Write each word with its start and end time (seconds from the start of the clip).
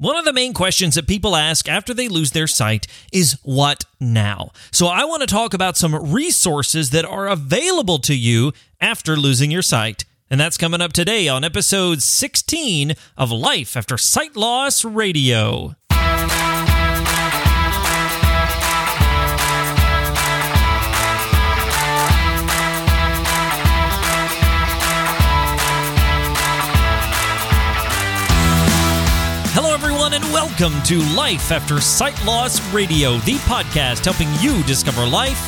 One 0.00 0.14
of 0.14 0.24
the 0.24 0.32
main 0.32 0.54
questions 0.54 0.94
that 0.94 1.08
people 1.08 1.34
ask 1.34 1.68
after 1.68 1.92
they 1.92 2.06
lose 2.06 2.30
their 2.30 2.46
sight 2.46 2.86
is 3.12 3.36
what 3.42 3.84
now? 3.98 4.52
So, 4.70 4.86
I 4.86 5.04
want 5.04 5.22
to 5.22 5.26
talk 5.26 5.54
about 5.54 5.76
some 5.76 6.12
resources 6.12 6.90
that 6.90 7.04
are 7.04 7.26
available 7.26 7.98
to 8.00 8.14
you 8.14 8.52
after 8.80 9.16
losing 9.16 9.50
your 9.50 9.60
sight. 9.60 10.04
And 10.30 10.38
that's 10.38 10.56
coming 10.56 10.80
up 10.80 10.92
today 10.92 11.26
on 11.26 11.42
episode 11.42 12.00
16 12.00 12.94
of 13.16 13.32
Life 13.32 13.76
After 13.76 13.98
Sight 13.98 14.36
Loss 14.36 14.84
Radio. 14.84 15.74
Welcome 30.58 30.82
to 30.82 31.00
Life 31.14 31.52
After 31.52 31.80
Sight 31.80 32.24
Loss 32.24 32.72
Radio, 32.72 33.18
the 33.18 33.34
podcast 33.34 34.04
helping 34.04 34.28
you 34.40 34.62
discover 34.64 35.06
life 35.06 35.38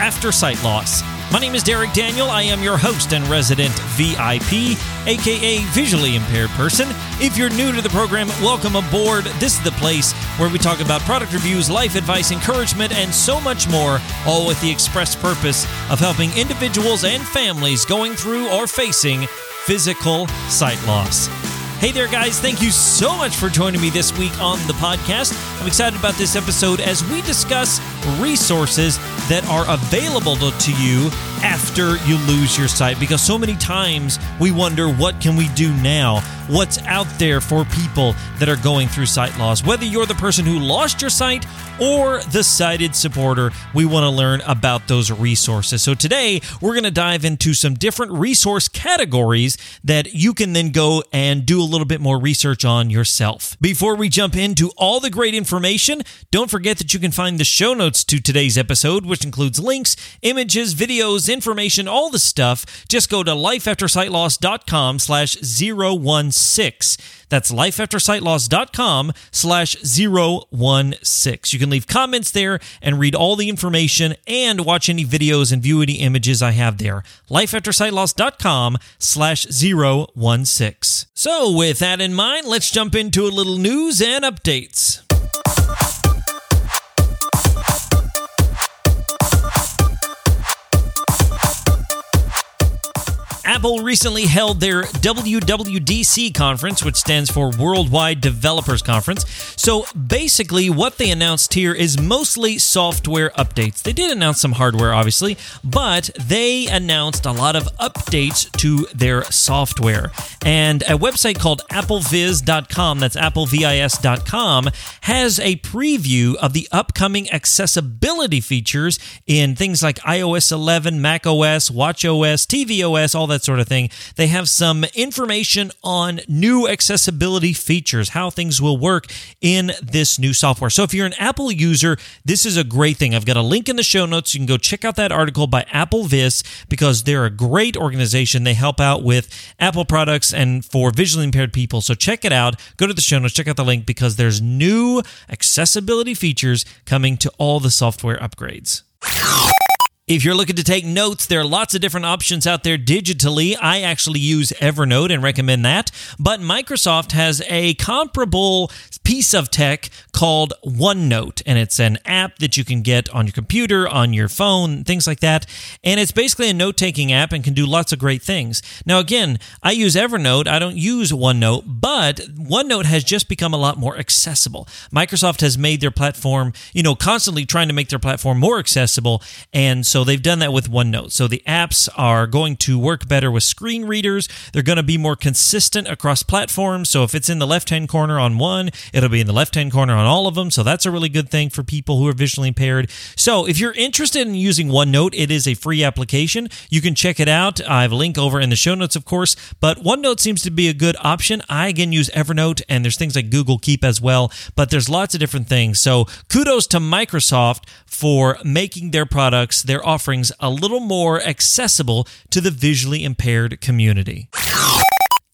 after 0.00 0.30
sight 0.30 0.62
loss. 0.62 1.02
My 1.32 1.40
name 1.40 1.56
is 1.56 1.64
Derek 1.64 1.92
Daniel. 1.92 2.28
I 2.28 2.42
am 2.42 2.62
your 2.62 2.76
host 2.76 3.12
and 3.12 3.26
resident 3.26 3.76
VIP, 3.96 4.78
aka 5.08 5.58
visually 5.70 6.14
impaired 6.14 6.50
person. 6.50 6.88
If 7.20 7.36
you're 7.36 7.50
new 7.50 7.72
to 7.72 7.80
the 7.80 7.88
program, 7.88 8.28
welcome 8.40 8.76
aboard. 8.76 9.24
This 9.40 9.58
is 9.58 9.64
the 9.64 9.72
place 9.72 10.12
where 10.38 10.50
we 10.50 10.58
talk 10.58 10.80
about 10.80 11.00
product 11.00 11.32
reviews, 11.32 11.68
life 11.68 11.96
advice, 11.96 12.30
encouragement, 12.30 12.92
and 12.92 13.12
so 13.12 13.40
much 13.40 13.68
more, 13.68 13.98
all 14.24 14.46
with 14.46 14.60
the 14.60 14.70
express 14.70 15.16
purpose 15.16 15.64
of 15.90 15.98
helping 15.98 16.30
individuals 16.36 17.02
and 17.02 17.24
families 17.24 17.84
going 17.84 18.12
through 18.12 18.48
or 18.50 18.68
facing 18.68 19.26
physical 19.64 20.28
sight 20.48 20.80
loss. 20.86 21.39
Hey 21.80 21.92
there, 21.92 22.08
guys. 22.08 22.38
Thank 22.38 22.60
you 22.60 22.70
so 22.70 23.16
much 23.16 23.36
for 23.36 23.48
joining 23.48 23.80
me 23.80 23.88
this 23.88 24.12
week 24.18 24.38
on 24.38 24.58
the 24.66 24.74
podcast. 24.74 25.32
I'm 25.62 25.66
excited 25.66 25.98
about 25.98 26.12
this 26.16 26.36
episode 26.36 26.78
as 26.78 27.02
we 27.02 27.22
discuss 27.22 27.78
resources 28.18 28.98
that 29.28 29.46
are 29.48 29.64
available 29.68 30.36
to 30.36 30.72
you 30.72 31.10
after 31.42 31.96
you 32.06 32.16
lose 32.26 32.58
your 32.58 32.68
sight. 32.68 32.98
Because 33.00 33.22
so 33.22 33.38
many 33.38 33.56
times 33.56 34.18
we 34.38 34.50
wonder 34.50 34.88
what 34.88 35.20
can 35.20 35.36
we 35.36 35.48
do 35.50 35.72
now? 35.76 36.20
What's 36.48 36.78
out 36.86 37.06
there 37.18 37.40
for 37.40 37.64
people 37.64 38.14
that 38.38 38.48
are 38.48 38.56
going 38.56 38.88
through 38.88 39.06
sight 39.06 39.38
loss? 39.38 39.64
Whether 39.64 39.84
you're 39.84 40.06
the 40.06 40.14
person 40.14 40.44
who 40.44 40.58
lost 40.58 41.00
your 41.00 41.10
sight 41.10 41.46
or 41.80 42.20
the 42.32 42.44
sighted 42.44 42.94
supporter 42.94 43.50
we 43.74 43.86
want 43.86 44.04
to 44.04 44.10
learn 44.10 44.42
about 44.42 44.86
those 44.86 45.10
resources. 45.10 45.82
So 45.82 45.94
today 45.94 46.40
we're 46.60 46.74
going 46.74 46.84
to 46.84 46.90
dive 46.90 47.24
into 47.24 47.54
some 47.54 47.74
different 47.74 48.12
resource 48.12 48.68
categories 48.68 49.56
that 49.84 50.12
you 50.12 50.34
can 50.34 50.52
then 50.52 50.70
go 50.70 51.02
and 51.12 51.46
do 51.46 51.60
a 51.60 51.64
little 51.64 51.86
bit 51.86 52.00
more 52.00 52.20
research 52.20 52.64
on 52.64 52.90
yourself. 52.90 53.56
Before 53.60 53.94
we 53.94 54.08
jump 54.08 54.36
into 54.36 54.70
all 54.76 55.00
the 55.00 55.10
great 55.10 55.34
information 55.34 56.02
don't 56.30 56.50
forget 56.50 56.78
that 56.78 56.92
you 56.92 57.00
can 57.00 57.10
find 57.10 57.40
the 57.40 57.44
show 57.44 57.74
notes 57.74 57.89
to 57.94 58.20
today's 58.20 58.56
episode 58.56 59.06
which 59.06 59.24
includes 59.24 59.58
links 59.60 59.96
images 60.22 60.74
videos 60.74 61.32
information, 61.32 61.88
all 61.88 62.10
the 62.10 62.18
stuff, 62.18 62.86
just 62.88 63.10
go 63.10 63.22
to 63.22 63.32
lifeaftersightloss.com 63.32 64.98
slash 64.98 65.36
016. 65.36 67.04
That's 67.28 67.52
lifeaftersightloss.com 67.52 69.12
slash 69.30 69.76
016. 69.76 71.40
You 71.52 71.58
can 71.58 71.70
leave 71.70 71.86
comments 71.86 72.30
there 72.30 72.58
and 72.82 72.98
read 72.98 73.14
all 73.14 73.36
the 73.36 73.48
information 73.48 74.14
and 74.26 74.64
watch 74.64 74.88
any 74.88 75.04
videos 75.04 75.52
and 75.52 75.62
view 75.62 75.80
any 75.82 75.94
images 75.94 76.42
I 76.42 76.50
have 76.52 76.78
there. 76.78 77.02
lifeaftersightloss.com 77.30 78.78
slash 78.98 79.46
016. 79.46 81.08
So 81.14 81.56
with 81.56 81.78
that 81.78 82.00
in 82.00 82.14
mind, 82.14 82.46
let's 82.46 82.70
jump 82.70 82.94
into 82.94 83.26
a 83.26 83.28
little 83.28 83.58
news 83.58 84.02
and 84.02 84.24
updates. 84.24 85.02
Apple 93.50 93.80
recently 93.80 94.26
held 94.26 94.60
their 94.60 94.82
WWDC 94.82 96.32
conference, 96.32 96.84
which 96.84 96.94
stands 96.94 97.28
for 97.32 97.50
Worldwide 97.50 98.20
Developers 98.20 98.80
Conference. 98.80 99.24
So 99.56 99.86
basically, 99.94 100.70
what 100.70 100.98
they 100.98 101.10
announced 101.10 101.54
here 101.54 101.74
is 101.74 102.00
mostly 102.00 102.58
software 102.58 103.30
updates. 103.30 103.82
They 103.82 103.92
did 103.92 104.12
announce 104.12 104.40
some 104.40 104.52
hardware, 104.52 104.94
obviously, 104.94 105.36
but 105.64 106.10
they 106.16 106.68
announced 106.68 107.26
a 107.26 107.32
lot 107.32 107.56
of 107.56 107.64
updates 107.78 108.48
to 108.58 108.86
their 108.94 109.24
software. 109.24 110.12
And 110.46 110.82
a 110.82 110.96
website 110.96 111.40
called 111.40 111.62
applevis.com, 111.72 113.00
that's 113.00 113.16
applevis.com, 113.16 114.68
has 115.00 115.40
a 115.40 115.56
preview 115.56 116.36
of 116.36 116.52
the 116.52 116.68
upcoming 116.70 117.28
accessibility 117.32 118.40
features 118.40 119.00
in 119.26 119.56
things 119.56 119.82
like 119.82 119.98
iOS 119.98 120.52
11, 120.52 121.02
Mac 121.02 121.26
OS, 121.26 121.68
Watch 121.68 122.04
OS, 122.04 122.46
tvOS, 122.46 123.16
all 123.16 123.26
that 123.26 123.39
that 123.40 123.44
sort 123.44 123.60
of 123.60 123.68
thing. 123.68 123.90
They 124.16 124.26
have 124.28 124.48
some 124.48 124.84
information 124.94 125.70
on 125.82 126.20
new 126.28 126.68
accessibility 126.68 127.52
features, 127.52 128.10
how 128.10 128.30
things 128.30 128.60
will 128.60 128.76
work 128.76 129.06
in 129.40 129.72
this 129.82 130.18
new 130.18 130.32
software. 130.32 130.70
So 130.70 130.82
if 130.82 130.92
you're 130.92 131.06
an 131.06 131.14
Apple 131.18 131.50
user, 131.50 131.96
this 132.24 132.44
is 132.44 132.56
a 132.56 132.64
great 132.64 132.96
thing. 132.96 133.14
I've 133.14 133.26
got 133.26 133.36
a 133.36 133.42
link 133.42 133.68
in 133.68 133.76
the 133.76 133.82
show 133.82 134.06
notes. 134.06 134.34
You 134.34 134.40
can 134.40 134.46
go 134.46 134.56
check 134.56 134.84
out 134.84 134.96
that 134.96 135.12
article 135.12 135.46
by 135.46 135.62
AppleVis 135.64 136.68
because 136.68 137.04
they're 137.04 137.24
a 137.24 137.30
great 137.30 137.76
organization. 137.76 138.44
They 138.44 138.54
help 138.54 138.80
out 138.80 139.02
with 139.02 139.28
Apple 139.58 139.84
products 139.84 140.32
and 140.32 140.64
for 140.64 140.90
visually 140.90 141.24
impaired 141.24 141.52
people. 141.52 141.80
So 141.80 141.94
check 141.94 142.24
it 142.24 142.32
out. 142.32 142.60
Go 142.76 142.86
to 142.86 142.94
the 142.94 143.00
show 143.00 143.18
notes, 143.18 143.34
check 143.34 143.48
out 143.48 143.56
the 143.56 143.64
link 143.64 143.86
because 143.86 144.16
there's 144.16 144.40
new 144.40 145.02
accessibility 145.28 146.14
features 146.14 146.64
coming 146.84 147.16
to 147.18 147.32
all 147.38 147.60
the 147.60 147.70
software 147.70 148.18
upgrades. 148.18 148.82
If 150.10 150.24
you're 150.24 150.34
looking 150.34 150.56
to 150.56 150.64
take 150.64 150.84
notes, 150.84 151.26
there 151.26 151.38
are 151.38 151.44
lots 151.44 151.72
of 151.72 151.80
different 151.80 152.04
options 152.04 152.44
out 152.44 152.64
there 152.64 152.76
digitally. 152.76 153.54
I 153.62 153.82
actually 153.82 154.18
use 154.18 154.50
Evernote 154.58 155.14
and 155.14 155.22
recommend 155.22 155.64
that. 155.64 155.92
But 156.18 156.40
Microsoft 156.40 157.12
has 157.12 157.40
a 157.48 157.74
comparable 157.74 158.72
piece 159.04 159.32
of 159.34 159.52
tech 159.52 159.88
called 160.12 160.52
OneNote, 160.66 161.42
and 161.46 161.58
it's 161.58 161.78
an 161.78 161.98
app 162.04 162.38
that 162.40 162.56
you 162.56 162.64
can 162.64 162.82
get 162.82 163.08
on 163.10 163.26
your 163.26 163.32
computer, 163.32 163.88
on 163.88 164.12
your 164.12 164.28
phone, 164.28 164.82
things 164.82 165.06
like 165.06 165.20
that. 165.20 165.46
And 165.84 166.00
it's 166.00 166.10
basically 166.10 166.50
a 166.50 166.54
note 166.54 166.76
taking 166.76 167.12
app 167.12 167.32
and 167.32 167.44
can 167.44 167.54
do 167.54 167.64
lots 167.64 167.92
of 167.92 168.00
great 168.00 168.20
things. 168.20 168.62
Now, 168.84 168.98
again, 168.98 169.38
I 169.62 169.70
use 169.70 169.94
Evernote, 169.94 170.48
I 170.48 170.58
don't 170.58 170.76
use 170.76 171.12
OneNote, 171.12 171.62
but 171.66 172.16
OneNote 172.36 172.86
has 172.86 173.04
just 173.04 173.28
become 173.28 173.54
a 173.54 173.58
lot 173.58 173.78
more 173.78 173.96
accessible. 173.96 174.66
Microsoft 174.92 175.40
has 175.40 175.56
made 175.56 175.80
their 175.80 175.92
platform, 175.92 176.52
you 176.72 176.82
know, 176.82 176.96
constantly 176.96 177.46
trying 177.46 177.68
to 177.68 177.74
make 177.74 177.90
their 177.90 178.00
platform 178.00 178.38
more 178.40 178.58
accessible. 178.58 179.22
And 179.52 179.86
so 179.86 179.99
so 180.00 180.04
they've 180.04 180.22
done 180.22 180.38
that 180.38 180.54
with 180.54 180.70
OneNote. 180.70 181.12
So 181.12 181.28
the 181.28 181.42
apps 181.46 181.86
are 181.94 182.26
going 182.26 182.56
to 182.56 182.78
work 182.78 183.06
better 183.06 183.30
with 183.30 183.42
screen 183.42 183.84
readers. 183.84 184.30
They're 184.50 184.62
going 184.62 184.76
to 184.76 184.82
be 184.82 184.96
more 184.96 185.14
consistent 185.14 185.88
across 185.88 186.22
platforms. 186.22 186.88
So 186.88 187.04
if 187.04 187.14
it's 187.14 187.28
in 187.28 187.38
the 187.38 187.46
left 187.46 187.68
hand 187.68 187.90
corner 187.90 188.18
on 188.18 188.38
one, 188.38 188.70
it'll 188.94 189.10
be 189.10 189.20
in 189.20 189.26
the 189.26 189.34
left 189.34 189.56
hand 189.56 189.72
corner 189.72 189.92
on 189.92 190.06
all 190.06 190.26
of 190.26 190.36
them. 190.36 190.50
So 190.50 190.62
that's 190.62 190.86
a 190.86 190.90
really 190.90 191.10
good 191.10 191.28
thing 191.28 191.50
for 191.50 191.62
people 191.62 191.98
who 191.98 192.08
are 192.08 192.14
visually 192.14 192.48
impaired. 192.48 192.90
So 193.14 193.46
if 193.46 193.58
you're 193.58 193.74
interested 193.74 194.26
in 194.26 194.34
using 194.34 194.68
OneNote, 194.68 195.10
it 195.12 195.30
is 195.30 195.46
a 195.46 195.52
free 195.52 195.84
application. 195.84 196.48
You 196.70 196.80
can 196.80 196.94
check 196.94 197.20
it 197.20 197.28
out. 197.28 197.60
I 197.68 197.82
have 197.82 197.92
a 197.92 197.96
link 197.96 198.16
over 198.16 198.40
in 198.40 198.48
the 198.48 198.56
show 198.56 198.74
notes, 198.74 198.96
of 198.96 199.04
course. 199.04 199.36
But 199.60 199.80
OneNote 199.84 200.18
seems 200.18 200.40
to 200.44 200.50
be 200.50 200.68
a 200.68 200.72
good 200.72 200.96
option. 201.00 201.42
I 201.50 201.68
again 201.68 201.92
use 201.92 202.08
Evernote, 202.14 202.62
and 202.70 202.82
there's 202.82 202.96
things 202.96 203.16
like 203.16 203.28
Google 203.28 203.58
Keep 203.58 203.84
as 203.84 204.00
well. 204.00 204.32
But 204.56 204.70
there's 204.70 204.88
lots 204.88 205.12
of 205.12 205.20
different 205.20 205.46
things. 205.46 205.78
So 205.78 206.06
kudos 206.30 206.66
to 206.68 206.78
Microsoft 206.78 207.64
for 207.84 208.38
making 208.42 208.92
their 208.92 209.04
products, 209.04 209.62
their 209.62 209.79
offerings 209.84 210.32
a 210.40 210.50
little 210.50 210.80
more 210.80 211.20
accessible 211.22 212.06
to 212.30 212.40
the 212.40 212.50
visually 212.50 213.04
impaired 213.04 213.60
community. 213.60 214.28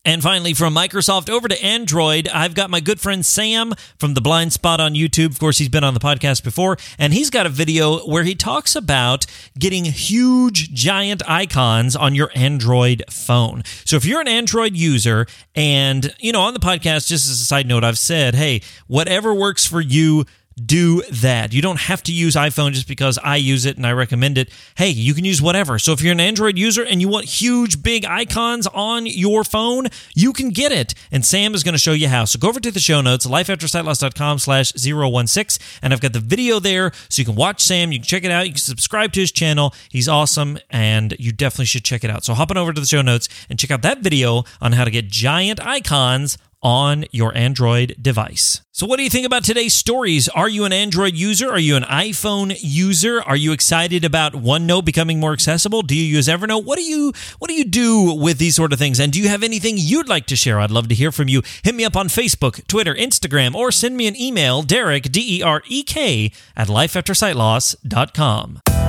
And 0.04 0.22
finally, 0.22 0.54
from 0.54 0.72
Microsoft 0.72 1.28
over 1.28 1.48
to 1.48 1.64
Android, 1.64 2.28
I've 2.28 2.54
got 2.54 2.70
my 2.70 2.78
good 2.78 3.00
friend 3.00 3.26
Sam 3.26 3.74
from 3.98 4.14
The 4.14 4.20
Blind 4.20 4.52
Spot 4.52 4.78
on 4.78 4.94
YouTube. 4.94 5.30
Of 5.30 5.40
course, 5.40 5.58
he's 5.58 5.68
been 5.68 5.82
on 5.82 5.94
the 5.94 6.00
podcast 6.00 6.44
before, 6.44 6.76
and 6.96 7.12
he's 7.12 7.28
got 7.28 7.44
a 7.44 7.48
video 7.48 7.98
where 8.06 8.22
he 8.22 8.36
talks 8.36 8.76
about 8.76 9.26
getting 9.58 9.84
huge, 9.84 10.72
giant 10.72 11.28
icons 11.28 11.96
on 11.96 12.14
your 12.14 12.30
Android 12.36 13.02
phone. 13.10 13.64
So 13.84 13.96
if 13.96 14.04
you're 14.04 14.20
an 14.20 14.28
Android 14.28 14.76
user, 14.76 15.26
and, 15.56 16.14
you 16.20 16.30
know, 16.30 16.42
on 16.42 16.54
the 16.54 16.60
podcast, 16.60 17.08
just 17.08 17.28
as 17.28 17.40
a 17.40 17.44
side 17.44 17.66
note, 17.66 17.82
I've 17.82 17.98
said, 17.98 18.36
hey, 18.36 18.62
whatever 18.86 19.34
works 19.34 19.66
for 19.66 19.80
you, 19.80 20.24
do 20.64 21.02
that. 21.10 21.52
You 21.52 21.60
don't 21.60 21.80
have 21.80 22.02
to 22.04 22.12
use 22.12 22.34
iPhone 22.34 22.72
just 22.72 22.88
because 22.88 23.18
I 23.22 23.36
use 23.36 23.66
it 23.66 23.76
and 23.76 23.86
I 23.86 23.92
recommend 23.92 24.38
it. 24.38 24.50
Hey, 24.76 24.88
you 24.88 25.12
can 25.12 25.24
use 25.24 25.42
whatever. 25.42 25.78
So 25.78 25.92
if 25.92 26.00
you're 26.00 26.12
an 26.12 26.20
Android 26.20 26.56
user 26.56 26.82
and 26.82 27.00
you 27.00 27.08
want 27.08 27.26
huge, 27.26 27.82
big 27.82 28.06
icons 28.06 28.66
on 28.68 29.04
your 29.04 29.44
phone, 29.44 29.88
you 30.14 30.32
can 30.32 30.48
get 30.50 30.72
it. 30.72 30.94
And 31.12 31.26
Sam 31.26 31.54
is 31.54 31.62
going 31.62 31.74
to 31.74 31.78
show 31.78 31.92
you 31.92 32.08
how. 32.08 32.24
So 32.24 32.38
go 32.38 32.48
over 32.48 32.58
to 32.58 32.70
the 32.70 32.80
show 32.80 33.02
notes, 33.02 33.26
lifeaftersightloss.com 33.26 34.38
slash 34.38 34.72
016. 34.72 35.62
And 35.82 35.92
I've 35.92 36.00
got 36.00 36.14
the 36.14 36.20
video 36.20 36.58
there 36.58 36.92
so 37.10 37.20
you 37.20 37.26
can 37.26 37.34
watch 37.34 37.60
Sam. 37.60 37.92
You 37.92 37.98
can 37.98 38.06
check 38.06 38.24
it 38.24 38.30
out. 38.30 38.46
You 38.46 38.52
can 38.52 38.60
subscribe 38.60 39.12
to 39.12 39.20
his 39.20 39.32
channel. 39.32 39.74
He's 39.90 40.08
awesome 40.08 40.58
and 40.70 41.14
you 41.18 41.32
definitely 41.32 41.66
should 41.66 41.84
check 41.84 42.02
it 42.02 42.10
out. 42.10 42.24
So 42.24 42.32
hop 42.32 42.50
on 42.50 42.56
over 42.56 42.72
to 42.72 42.80
the 42.80 42.86
show 42.86 43.02
notes 43.02 43.28
and 43.50 43.58
check 43.58 43.70
out 43.70 43.82
that 43.82 43.98
video 43.98 44.44
on 44.62 44.72
how 44.72 44.84
to 44.84 44.90
get 44.90 45.08
giant 45.08 45.60
icons 45.64 46.38
on 46.66 47.04
your 47.12 47.32
Android 47.36 47.94
device. 48.02 48.60
So, 48.72 48.88
what 48.88 48.96
do 48.96 49.04
you 49.04 49.08
think 49.08 49.24
about 49.24 49.44
today's 49.44 49.72
stories? 49.72 50.28
Are 50.28 50.48
you 50.48 50.64
an 50.64 50.72
Android 50.72 51.14
user? 51.14 51.48
Are 51.48 51.60
you 51.60 51.76
an 51.76 51.84
iPhone 51.84 52.56
user? 52.60 53.22
Are 53.22 53.36
you 53.36 53.52
excited 53.52 54.04
about 54.04 54.32
OneNote 54.32 54.84
becoming 54.84 55.20
more 55.20 55.32
accessible? 55.32 55.82
Do 55.82 55.94
you 55.94 56.02
use 56.02 56.26
Evernote? 56.26 56.64
What 56.64 56.76
do 56.76 56.82
you 56.82 57.12
what 57.38 57.48
do 57.48 57.54
you 57.54 57.62
do 57.62 58.12
with 58.12 58.38
these 58.38 58.56
sort 58.56 58.72
of 58.72 58.80
things? 58.80 58.98
And 58.98 59.12
do 59.12 59.22
you 59.22 59.28
have 59.28 59.44
anything 59.44 59.76
you'd 59.78 60.08
like 60.08 60.26
to 60.26 60.34
share? 60.34 60.58
I'd 60.58 60.72
love 60.72 60.88
to 60.88 60.96
hear 60.96 61.12
from 61.12 61.28
you. 61.28 61.42
Hit 61.62 61.76
me 61.76 61.84
up 61.84 61.94
on 61.94 62.08
Facebook, 62.08 62.66
Twitter, 62.66 62.96
Instagram, 62.96 63.54
or 63.54 63.70
send 63.70 63.96
me 63.96 64.08
an 64.08 64.20
email, 64.20 64.62
Derek 64.62 65.12
D 65.12 65.38
E 65.38 65.42
R 65.44 65.62
E 65.68 65.84
K 65.84 66.32
at 66.56 66.66
lifeaftersightloss.com. 66.66 68.85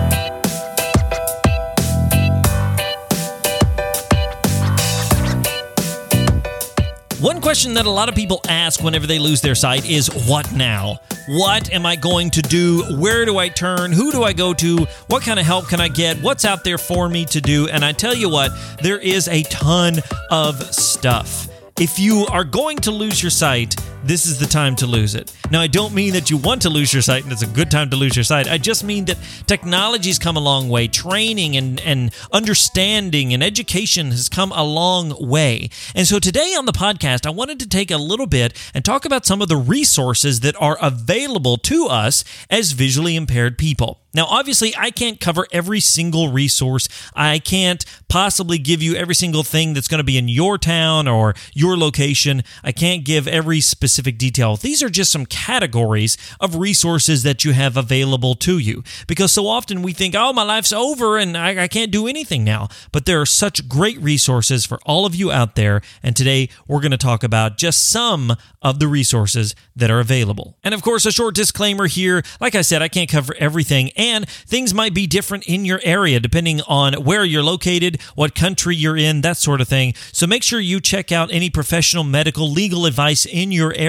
One 7.19 7.41
question 7.41 7.73
that 7.73 7.87
a 7.87 7.89
lot 7.89 8.09
of 8.09 8.15
people 8.15 8.41
ask 8.47 8.83
whenever 8.83 9.07
they 9.07 9.17
lose 9.17 9.41
their 9.41 9.55
sight 9.55 9.89
is 9.89 10.07
what 10.27 10.53
now? 10.53 10.99
What 11.27 11.73
am 11.73 11.83
I 11.83 11.95
going 11.95 12.29
to 12.29 12.43
do? 12.43 12.83
Where 12.99 13.25
do 13.25 13.39
I 13.39 13.49
turn? 13.49 13.91
Who 13.91 14.11
do 14.11 14.21
I 14.21 14.33
go 14.33 14.53
to? 14.53 14.85
What 15.07 15.23
kind 15.23 15.39
of 15.39 15.45
help 15.45 15.67
can 15.67 15.81
I 15.81 15.87
get? 15.87 16.21
What's 16.21 16.45
out 16.45 16.63
there 16.63 16.77
for 16.77 17.09
me 17.09 17.25
to 17.25 17.41
do? 17.41 17.69
And 17.69 17.83
I 17.83 17.91
tell 17.91 18.13
you 18.13 18.29
what, 18.29 18.51
there 18.83 18.99
is 18.99 19.27
a 19.29 19.41
ton 19.43 19.95
of 20.29 20.61
stuff. 20.71 21.47
If 21.79 21.97
you 21.97 22.27
are 22.27 22.43
going 22.43 22.77
to 22.77 22.91
lose 22.91 23.21
your 23.21 23.31
sight, 23.31 23.75
this 24.07 24.25
is 24.25 24.39
the 24.39 24.45
time 24.45 24.75
to 24.77 24.87
lose 24.87 25.15
it. 25.15 25.33
Now, 25.51 25.59
I 25.59 25.67
don't 25.67 25.93
mean 25.93 26.13
that 26.13 26.29
you 26.29 26.37
want 26.37 26.61
to 26.61 26.69
lose 26.69 26.93
your 26.93 27.01
sight 27.01 27.23
and 27.23 27.31
it's 27.31 27.41
a 27.41 27.47
good 27.47 27.69
time 27.69 27.89
to 27.89 27.97
lose 27.97 28.15
your 28.15 28.23
sight. 28.23 28.47
I 28.47 28.57
just 28.57 28.83
mean 28.83 29.05
that 29.05 29.17
technology's 29.47 30.17
come 30.17 30.37
a 30.37 30.39
long 30.39 30.69
way. 30.69 30.87
Training 30.87 31.57
and, 31.57 31.81
and 31.81 32.13
understanding 32.31 33.33
and 33.33 33.43
education 33.43 34.11
has 34.11 34.29
come 34.29 34.51
a 34.53 34.63
long 34.63 35.13
way. 35.19 35.69
And 35.93 36.07
so 36.07 36.19
today 36.19 36.55
on 36.57 36.65
the 36.65 36.71
podcast, 36.71 37.25
I 37.25 37.31
wanted 37.31 37.59
to 37.59 37.67
take 37.67 37.91
a 37.91 37.97
little 37.97 38.27
bit 38.27 38.57
and 38.73 38.85
talk 38.85 39.03
about 39.03 39.25
some 39.25 39.41
of 39.41 39.49
the 39.49 39.57
resources 39.57 40.39
that 40.39 40.55
are 40.61 40.77
available 40.81 41.57
to 41.57 41.87
us 41.87 42.23
as 42.49 42.71
visually 42.71 43.15
impaired 43.15 43.57
people. 43.57 43.99
Now, 44.13 44.25
obviously, 44.25 44.73
I 44.75 44.89
can't 44.89 45.19
cover 45.19 45.45
every 45.51 45.79
single 45.79 46.31
resource. 46.31 46.89
I 47.13 47.37
can't 47.37 47.85
possibly 48.07 48.57
give 48.57 48.81
you 48.81 48.95
every 48.95 49.13
single 49.13 49.43
thing 49.43 49.73
that's 49.73 49.87
going 49.87 49.99
to 49.99 50.03
be 50.03 50.17
in 50.17 50.27
your 50.27 50.57
town 50.57 51.07
or 51.07 51.35
your 51.53 51.77
location. 51.77 52.43
I 52.63 52.71
can't 52.71 53.03
give 53.03 53.27
every 53.27 53.61
specific 53.61 53.96
detail. 54.03 54.55
These 54.55 54.83
are 54.83 54.89
just 54.89 55.11
some 55.11 55.25
categories 55.25 56.17
of 56.39 56.55
resources 56.55 57.23
that 57.23 57.43
you 57.43 57.53
have 57.53 57.77
available 57.77 58.35
to 58.35 58.57
you 58.57 58.83
because 59.07 59.31
so 59.31 59.47
often 59.47 59.81
we 59.81 59.93
think, 59.93 60.15
oh, 60.17 60.33
my 60.33 60.43
life's 60.43 60.71
over 60.71 61.17
and 61.17 61.37
I, 61.37 61.63
I 61.63 61.67
can't 61.67 61.91
do 61.91 62.07
anything 62.07 62.43
now. 62.43 62.69
But 62.91 63.05
there 63.05 63.21
are 63.21 63.25
such 63.25 63.67
great 63.67 63.99
resources 63.99 64.65
for 64.65 64.79
all 64.85 65.05
of 65.05 65.15
you 65.15 65.31
out 65.31 65.55
there. 65.55 65.81
And 66.03 66.15
today 66.15 66.49
we're 66.67 66.81
going 66.81 66.91
to 66.91 66.97
talk 66.97 67.23
about 67.23 67.57
just 67.57 67.89
some 67.89 68.35
of 68.61 68.79
the 68.79 68.87
resources 68.87 69.55
that 69.75 69.91
are 69.91 69.99
available. 69.99 70.57
And 70.63 70.73
of 70.73 70.81
course, 70.81 71.05
a 71.05 71.11
short 71.11 71.35
disclaimer 71.35 71.87
here. 71.87 72.23
Like 72.41 72.55
I 72.55 72.61
said, 72.61 72.81
I 72.81 72.87
can't 72.87 73.09
cover 73.09 73.35
everything. 73.39 73.91
And 73.95 74.27
things 74.27 74.73
might 74.73 74.93
be 74.93 75.07
different 75.07 75.45
in 75.45 75.65
your 75.65 75.79
area 75.83 76.19
depending 76.19 76.61
on 76.67 76.93
where 76.95 77.23
you're 77.23 77.43
located, 77.43 78.01
what 78.15 78.35
country 78.35 78.75
you're 78.75 78.97
in, 78.97 79.21
that 79.21 79.37
sort 79.37 79.61
of 79.61 79.67
thing. 79.67 79.93
So 80.11 80.27
make 80.27 80.43
sure 80.43 80.59
you 80.59 80.79
check 80.79 81.11
out 81.11 81.31
any 81.31 81.49
professional 81.49 82.03
medical 82.03 82.51
legal 82.51 82.85
advice 82.85 83.25
in 83.25 83.51
your 83.51 83.73
area 83.75 83.86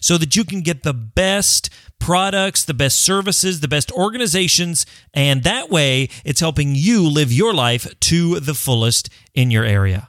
so 0.00 0.18
that 0.18 0.36
you 0.36 0.44
can 0.44 0.60
get 0.60 0.82
the 0.82 0.94
best 0.94 1.70
products, 1.98 2.64
the 2.64 2.74
best 2.74 3.00
services, 3.00 3.60
the 3.60 3.68
best 3.68 3.90
organizations, 3.92 4.84
and 5.12 5.42
that 5.42 5.70
way 5.70 6.08
it's 6.24 6.40
helping 6.40 6.74
you 6.74 7.08
live 7.08 7.32
your 7.32 7.54
life 7.54 7.88
to 8.00 8.40
the 8.40 8.54
fullest 8.54 9.08
in 9.34 9.50
your 9.50 9.64
area. 9.64 10.08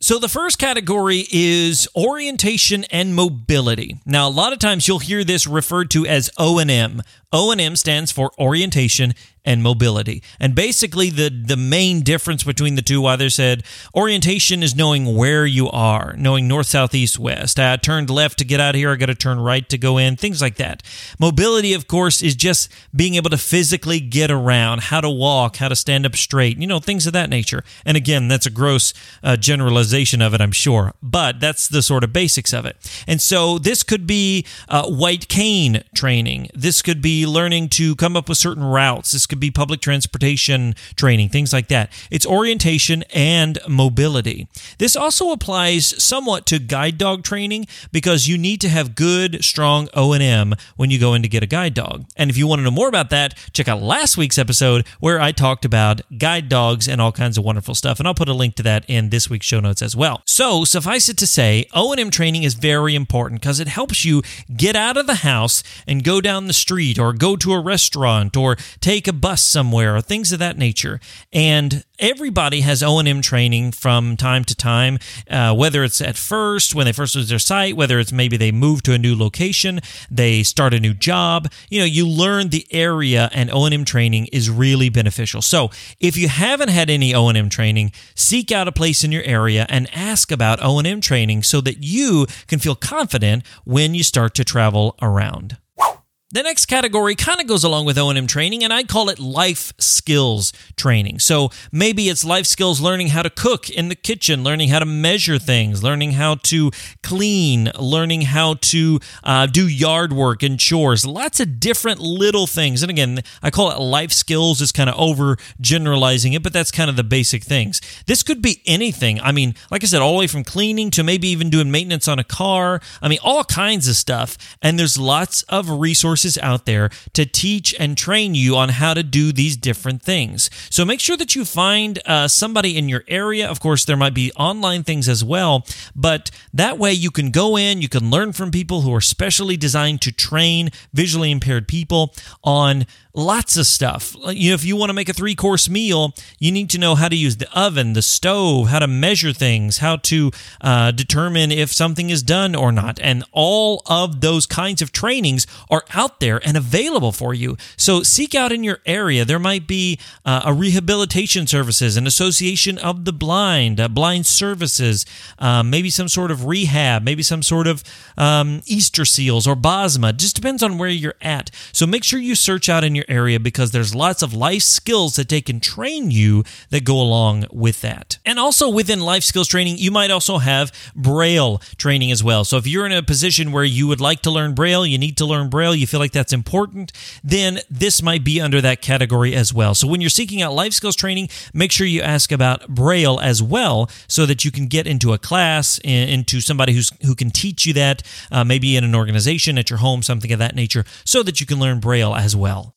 So 0.00 0.18
the 0.18 0.28
first 0.28 0.58
category 0.58 1.24
is 1.32 1.88
orientation 1.96 2.84
and 2.90 3.14
mobility. 3.14 4.00
Now 4.04 4.28
a 4.28 4.30
lot 4.30 4.52
of 4.52 4.58
times 4.58 4.86
you'll 4.86 4.98
hear 4.98 5.24
this 5.24 5.46
referred 5.46 5.90
to 5.92 6.06
as 6.06 6.28
O&M. 6.38 7.00
O&M 7.32 7.74
stands 7.74 8.12
for 8.12 8.30
orientation 8.38 9.14
and 9.44 9.62
mobility. 9.62 10.22
And 10.40 10.54
basically, 10.54 11.10
the, 11.10 11.28
the 11.28 11.56
main 11.56 12.00
difference 12.02 12.44
between 12.44 12.76
the 12.76 12.82
two, 12.82 13.04
either 13.06 13.30
said 13.30 13.64
orientation 13.94 14.62
is 14.62 14.74
knowing 14.74 15.16
where 15.16 15.44
you 15.44 15.68
are, 15.70 16.14
knowing 16.16 16.48
north, 16.48 16.66
south, 16.66 16.94
east, 16.94 17.18
west. 17.18 17.60
I 17.60 17.76
turned 17.76 18.10
left 18.10 18.38
to 18.38 18.44
get 18.44 18.60
out 18.60 18.74
of 18.74 18.78
here. 18.78 18.92
I 18.92 18.96
got 18.96 19.06
to 19.06 19.14
turn 19.14 19.38
right 19.38 19.68
to 19.68 19.78
go 19.78 19.98
in, 19.98 20.16
things 20.16 20.40
like 20.40 20.56
that. 20.56 20.82
Mobility, 21.18 21.74
of 21.74 21.86
course, 21.86 22.22
is 22.22 22.34
just 22.34 22.70
being 22.94 23.14
able 23.14 23.30
to 23.30 23.38
physically 23.38 24.00
get 24.00 24.30
around, 24.30 24.82
how 24.82 25.00
to 25.00 25.10
walk, 25.10 25.56
how 25.56 25.68
to 25.68 25.76
stand 25.76 26.06
up 26.06 26.16
straight, 26.16 26.58
you 26.58 26.66
know, 26.66 26.80
things 26.80 27.06
of 27.06 27.12
that 27.12 27.30
nature. 27.30 27.64
And 27.84 27.96
again, 27.96 28.28
that's 28.28 28.46
a 28.46 28.50
gross 28.50 28.94
uh, 29.22 29.36
generalization 29.36 30.22
of 30.22 30.34
it, 30.34 30.40
I'm 30.40 30.52
sure, 30.52 30.94
but 31.02 31.40
that's 31.40 31.68
the 31.68 31.82
sort 31.82 32.04
of 32.04 32.12
basics 32.12 32.52
of 32.52 32.64
it. 32.64 32.76
And 33.06 33.20
so 33.20 33.58
this 33.58 33.82
could 33.82 34.06
be 34.06 34.46
uh, 34.68 34.88
white 34.88 35.28
cane 35.28 35.82
training. 35.94 36.48
This 36.54 36.82
could 36.82 37.02
be 37.02 37.26
learning 37.26 37.68
to 37.70 37.94
come 37.96 38.16
up 38.16 38.28
with 38.28 38.38
certain 38.38 38.64
routes. 38.64 39.12
This 39.12 39.26
could 39.26 39.33
could 39.34 39.40
be 39.40 39.50
public 39.50 39.80
transportation 39.80 40.76
training, 40.94 41.28
things 41.28 41.52
like 41.52 41.66
that. 41.66 41.90
It's 42.08 42.24
orientation 42.24 43.02
and 43.12 43.58
mobility. 43.66 44.46
This 44.78 44.94
also 44.94 45.32
applies 45.32 46.00
somewhat 46.00 46.46
to 46.46 46.60
guide 46.60 46.98
dog 46.98 47.24
training 47.24 47.66
because 47.90 48.28
you 48.28 48.38
need 48.38 48.60
to 48.60 48.68
have 48.68 48.94
good, 48.94 49.44
strong 49.44 49.88
O&M 49.92 50.54
when 50.76 50.90
you 50.90 51.00
go 51.00 51.14
in 51.14 51.22
to 51.22 51.28
get 51.28 51.42
a 51.42 51.46
guide 51.46 51.74
dog. 51.74 52.04
And 52.16 52.30
if 52.30 52.36
you 52.36 52.46
want 52.46 52.60
to 52.60 52.62
know 52.62 52.70
more 52.70 52.86
about 52.86 53.10
that, 53.10 53.36
check 53.52 53.66
out 53.66 53.82
last 53.82 54.16
week's 54.16 54.38
episode 54.38 54.86
where 55.00 55.20
I 55.20 55.32
talked 55.32 55.64
about 55.64 56.00
guide 56.16 56.48
dogs 56.48 56.86
and 56.86 57.00
all 57.00 57.10
kinds 57.10 57.36
of 57.36 57.44
wonderful 57.44 57.74
stuff. 57.74 57.98
And 57.98 58.06
I'll 58.06 58.14
put 58.14 58.28
a 58.28 58.34
link 58.34 58.54
to 58.56 58.62
that 58.62 58.84
in 58.86 59.10
this 59.10 59.28
week's 59.28 59.46
show 59.46 59.58
notes 59.58 59.82
as 59.82 59.96
well. 59.96 60.22
So 60.26 60.64
suffice 60.64 61.08
it 61.08 61.16
to 61.16 61.26
say, 61.26 61.66
O&M 61.74 62.12
training 62.12 62.44
is 62.44 62.54
very 62.54 62.94
important 62.94 63.40
because 63.40 63.58
it 63.58 63.66
helps 63.66 64.04
you 64.04 64.22
get 64.56 64.76
out 64.76 64.96
of 64.96 65.08
the 65.08 65.16
house 65.16 65.64
and 65.88 66.04
go 66.04 66.20
down 66.20 66.46
the 66.46 66.52
street 66.52 67.00
or 67.00 67.12
go 67.12 67.34
to 67.34 67.52
a 67.52 67.60
restaurant 67.60 68.36
or 68.36 68.54
take 68.80 69.08
a 69.08 69.12
bus 69.24 69.40
somewhere 69.40 69.96
or 69.96 70.02
things 70.02 70.32
of 70.32 70.38
that 70.38 70.58
nature. 70.58 71.00
And 71.32 71.82
everybody 71.98 72.60
has 72.60 72.82
O&M 72.82 73.22
training 73.22 73.72
from 73.72 74.18
time 74.18 74.44
to 74.44 74.54
time, 74.54 74.98
uh, 75.30 75.54
whether 75.54 75.82
it's 75.82 76.02
at 76.02 76.14
first, 76.14 76.74
when 76.74 76.84
they 76.84 76.92
first 76.92 77.16
lose 77.16 77.30
their 77.30 77.38
sight, 77.38 77.74
whether 77.74 77.98
it's 77.98 78.12
maybe 78.12 78.36
they 78.36 78.52
move 78.52 78.82
to 78.82 78.92
a 78.92 78.98
new 78.98 79.16
location, 79.16 79.80
they 80.10 80.42
start 80.42 80.74
a 80.74 80.78
new 80.78 80.92
job. 80.92 81.50
You 81.70 81.78
know, 81.78 81.86
you 81.86 82.06
learn 82.06 82.50
the 82.50 82.66
area 82.70 83.30
and 83.32 83.50
O&M 83.50 83.86
training 83.86 84.26
is 84.26 84.50
really 84.50 84.90
beneficial. 84.90 85.40
So 85.40 85.70
if 85.98 86.18
you 86.18 86.28
haven't 86.28 86.68
had 86.68 86.90
any 86.90 87.14
O&M 87.14 87.48
training, 87.48 87.92
seek 88.14 88.52
out 88.52 88.68
a 88.68 88.72
place 88.72 89.04
in 89.04 89.10
your 89.10 89.22
area 89.22 89.64
and 89.70 89.88
ask 89.94 90.30
about 90.32 90.62
O&M 90.62 91.00
training 91.00 91.44
so 91.44 91.62
that 91.62 91.82
you 91.82 92.26
can 92.46 92.58
feel 92.58 92.74
confident 92.74 93.42
when 93.64 93.94
you 93.94 94.02
start 94.02 94.34
to 94.34 94.44
travel 94.44 94.96
around. 95.00 95.56
The 96.34 96.42
next 96.42 96.66
category 96.66 97.14
kind 97.14 97.40
of 97.40 97.46
goes 97.46 97.62
along 97.62 97.84
with 97.84 97.96
O&M 97.96 98.26
training 98.26 98.64
and 98.64 98.72
I 98.72 98.82
call 98.82 99.08
it 99.08 99.20
life 99.20 99.72
skills 99.78 100.52
training. 100.76 101.20
So 101.20 101.50
maybe 101.70 102.08
it's 102.08 102.24
life 102.24 102.44
skills 102.44 102.80
learning 102.80 103.10
how 103.10 103.22
to 103.22 103.30
cook 103.30 103.70
in 103.70 103.88
the 103.88 103.94
kitchen, 103.94 104.42
learning 104.42 104.70
how 104.70 104.80
to 104.80 104.84
measure 104.84 105.38
things, 105.38 105.84
learning 105.84 106.14
how 106.14 106.34
to 106.34 106.72
clean, 107.04 107.70
learning 107.78 108.22
how 108.22 108.54
to 108.54 108.98
uh, 109.22 109.46
do 109.46 109.68
yard 109.68 110.12
work 110.12 110.42
and 110.42 110.58
chores, 110.58 111.06
lots 111.06 111.38
of 111.38 111.60
different 111.60 112.00
little 112.00 112.48
things. 112.48 112.82
And 112.82 112.90
again, 112.90 113.20
I 113.40 113.50
call 113.52 113.70
it 113.70 113.78
life 113.78 114.10
skills 114.10 114.60
is 114.60 114.72
kind 114.72 114.90
of 114.90 114.98
over 114.98 115.36
generalizing 115.60 116.32
it, 116.32 116.42
but 116.42 116.52
that's 116.52 116.72
kind 116.72 116.90
of 116.90 116.96
the 116.96 117.04
basic 117.04 117.44
things. 117.44 117.80
This 118.06 118.24
could 118.24 118.42
be 118.42 118.60
anything. 118.66 119.20
I 119.20 119.30
mean, 119.30 119.54
like 119.70 119.84
I 119.84 119.86
said, 119.86 120.02
all 120.02 120.14
the 120.14 120.18
way 120.18 120.26
from 120.26 120.42
cleaning 120.42 120.90
to 120.90 121.04
maybe 121.04 121.28
even 121.28 121.48
doing 121.48 121.70
maintenance 121.70 122.08
on 122.08 122.18
a 122.18 122.24
car. 122.24 122.80
I 123.00 123.06
mean, 123.06 123.20
all 123.22 123.44
kinds 123.44 123.86
of 123.86 123.94
stuff. 123.94 124.36
And 124.60 124.80
there's 124.80 124.98
lots 124.98 125.44
of 125.44 125.70
resources 125.70 126.23
resources 126.24 126.42
out 126.42 126.66
there 126.66 126.90
to 127.12 127.26
teach 127.26 127.74
and 127.78 127.96
train 127.96 128.34
you 128.34 128.56
on 128.56 128.70
how 128.70 128.94
to 128.94 129.02
do 129.02 129.32
these 129.32 129.56
different 129.56 130.02
things. 130.02 130.50
So 130.70 130.84
make 130.84 131.00
sure 131.00 131.16
that 131.16 131.34
you 131.34 131.44
find 131.44 131.98
uh, 132.06 132.28
somebody 132.28 132.76
in 132.76 132.88
your 132.88 133.04
area. 133.08 133.48
Of 133.48 133.60
course, 133.60 133.84
there 133.84 133.96
might 133.96 134.14
be 134.14 134.32
online 134.36 134.84
things 134.84 135.08
as 135.08 135.22
well, 135.22 135.64
but 135.94 136.30
that 136.52 136.78
way 136.78 136.92
you 136.92 137.10
can 137.10 137.30
go 137.30 137.56
in, 137.56 137.82
you 137.82 137.88
can 137.88 138.10
learn 138.10 138.32
from 138.32 138.50
people 138.50 138.82
who 138.82 138.94
are 138.94 139.00
specially 139.00 139.56
designed 139.56 140.00
to 140.02 140.12
train 140.12 140.70
visually 140.92 141.30
impaired 141.30 141.68
people 141.68 142.14
on 142.42 142.86
lots 143.14 143.56
of 143.56 143.66
stuff. 143.66 144.16
You 144.28 144.50
know, 144.50 144.54
if 144.54 144.64
you 144.64 144.76
want 144.76 144.90
to 144.90 144.94
make 144.94 145.08
a 145.08 145.12
three 145.12 145.34
course 145.34 145.68
meal, 145.68 146.12
you 146.38 146.50
need 146.50 146.68
to 146.70 146.78
know 146.78 146.96
how 146.96 147.08
to 147.08 147.16
use 147.16 147.36
the 147.36 147.58
oven, 147.58 147.92
the 147.92 148.02
stove, 148.02 148.68
how 148.68 148.80
to 148.80 148.88
measure 148.88 149.32
things, 149.32 149.78
how 149.78 149.96
to 149.96 150.32
uh, 150.60 150.90
determine 150.90 151.52
if 151.52 151.72
something 151.72 152.10
is 152.10 152.22
done 152.22 152.54
or 152.54 152.72
not. 152.72 152.98
And 153.00 153.24
all 153.32 153.82
of 153.86 154.20
those 154.20 154.46
kinds 154.46 154.82
of 154.82 154.90
trainings 154.90 155.46
are 155.70 155.84
out 155.94 156.20
there 156.20 156.40
and 156.44 156.56
available 156.56 157.12
for 157.12 157.32
you. 157.32 157.56
So 157.76 158.02
seek 158.02 158.34
out 158.34 158.50
in 158.50 158.64
your 158.64 158.80
area. 158.84 159.24
There 159.24 159.38
might 159.38 159.66
be 159.66 159.98
uh, 160.24 160.42
a 160.44 160.52
rehabilitation 160.52 161.46
services, 161.46 161.96
an 161.96 162.06
association 162.06 162.78
of 162.78 163.04
the 163.04 163.12
blind, 163.12 163.78
uh, 163.80 163.88
blind 163.88 164.26
services, 164.26 165.06
um, 165.38 165.70
maybe 165.70 165.90
some 165.90 166.08
sort 166.08 166.32
of 166.32 166.46
rehab, 166.46 167.04
maybe 167.04 167.22
some 167.22 167.42
sort 167.42 167.68
of 167.68 167.84
um, 168.18 168.62
Easter 168.66 169.04
seals 169.04 169.46
or 169.46 169.54
BOSMA. 169.54 170.16
Just 170.16 170.34
depends 170.34 170.62
on 170.62 170.78
where 170.78 170.88
you're 170.88 171.14
at. 171.20 171.50
So 171.72 171.86
make 171.86 172.02
sure 172.02 172.18
you 172.18 172.34
search 172.34 172.68
out 172.68 172.82
in 172.82 172.94
your 172.94 173.03
area 173.08 173.40
because 173.40 173.70
there's 173.70 173.94
lots 173.94 174.22
of 174.22 174.34
life 174.34 174.62
skills 174.62 175.16
that 175.16 175.28
they 175.28 175.40
can 175.40 175.60
train 175.60 176.10
you 176.10 176.44
that 176.70 176.84
go 176.84 177.00
along 177.00 177.46
with 177.52 177.80
that. 177.82 178.18
And 178.24 178.38
also 178.38 178.68
within 178.68 179.00
life 179.00 179.24
skills 179.24 179.48
training, 179.48 179.76
you 179.78 179.90
might 179.90 180.10
also 180.10 180.38
have 180.38 180.72
Braille 180.94 181.58
training 181.76 182.10
as 182.10 182.22
well. 182.22 182.44
So 182.44 182.56
if 182.56 182.66
you're 182.66 182.86
in 182.86 182.92
a 182.92 183.02
position 183.02 183.52
where 183.52 183.64
you 183.64 183.86
would 183.86 184.00
like 184.00 184.22
to 184.22 184.30
learn 184.30 184.54
Braille, 184.54 184.86
you 184.86 184.98
need 184.98 185.16
to 185.18 185.24
learn 185.24 185.48
Braille, 185.48 185.74
you 185.74 185.86
feel 185.86 186.00
like 186.00 186.12
that's 186.12 186.32
important, 186.32 186.92
then 187.22 187.60
this 187.70 188.02
might 188.02 188.24
be 188.24 188.40
under 188.40 188.60
that 188.60 188.82
category 188.82 189.34
as 189.34 189.52
well. 189.52 189.74
So 189.74 189.86
when 189.86 190.00
you're 190.00 190.10
seeking 190.10 190.42
out 190.42 190.52
life 190.54 190.72
skills 190.72 190.96
training, 190.96 191.28
make 191.52 191.72
sure 191.72 191.86
you 191.86 192.02
ask 192.02 192.32
about 192.32 192.68
Braille 192.68 193.20
as 193.20 193.42
well 193.42 193.90
so 194.08 194.26
that 194.26 194.44
you 194.44 194.50
can 194.50 194.66
get 194.66 194.86
into 194.86 195.12
a 195.12 195.18
class, 195.18 195.78
into 195.84 196.40
somebody 196.40 196.72
who's 196.72 196.90
who 197.02 197.14
can 197.14 197.30
teach 197.30 197.66
you 197.66 197.72
that, 197.74 198.02
uh, 198.30 198.44
maybe 198.44 198.76
in 198.76 198.84
an 198.84 198.94
organization, 198.94 199.58
at 199.58 199.70
your 199.70 199.78
home, 199.78 200.02
something 200.02 200.32
of 200.32 200.38
that 200.38 200.54
nature, 200.54 200.84
so 201.04 201.22
that 201.22 201.40
you 201.40 201.46
can 201.46 201.58
learn 201.58 201.80
Braille 201.80 202.14
as 202.14 202.34
well. 202.36 202.73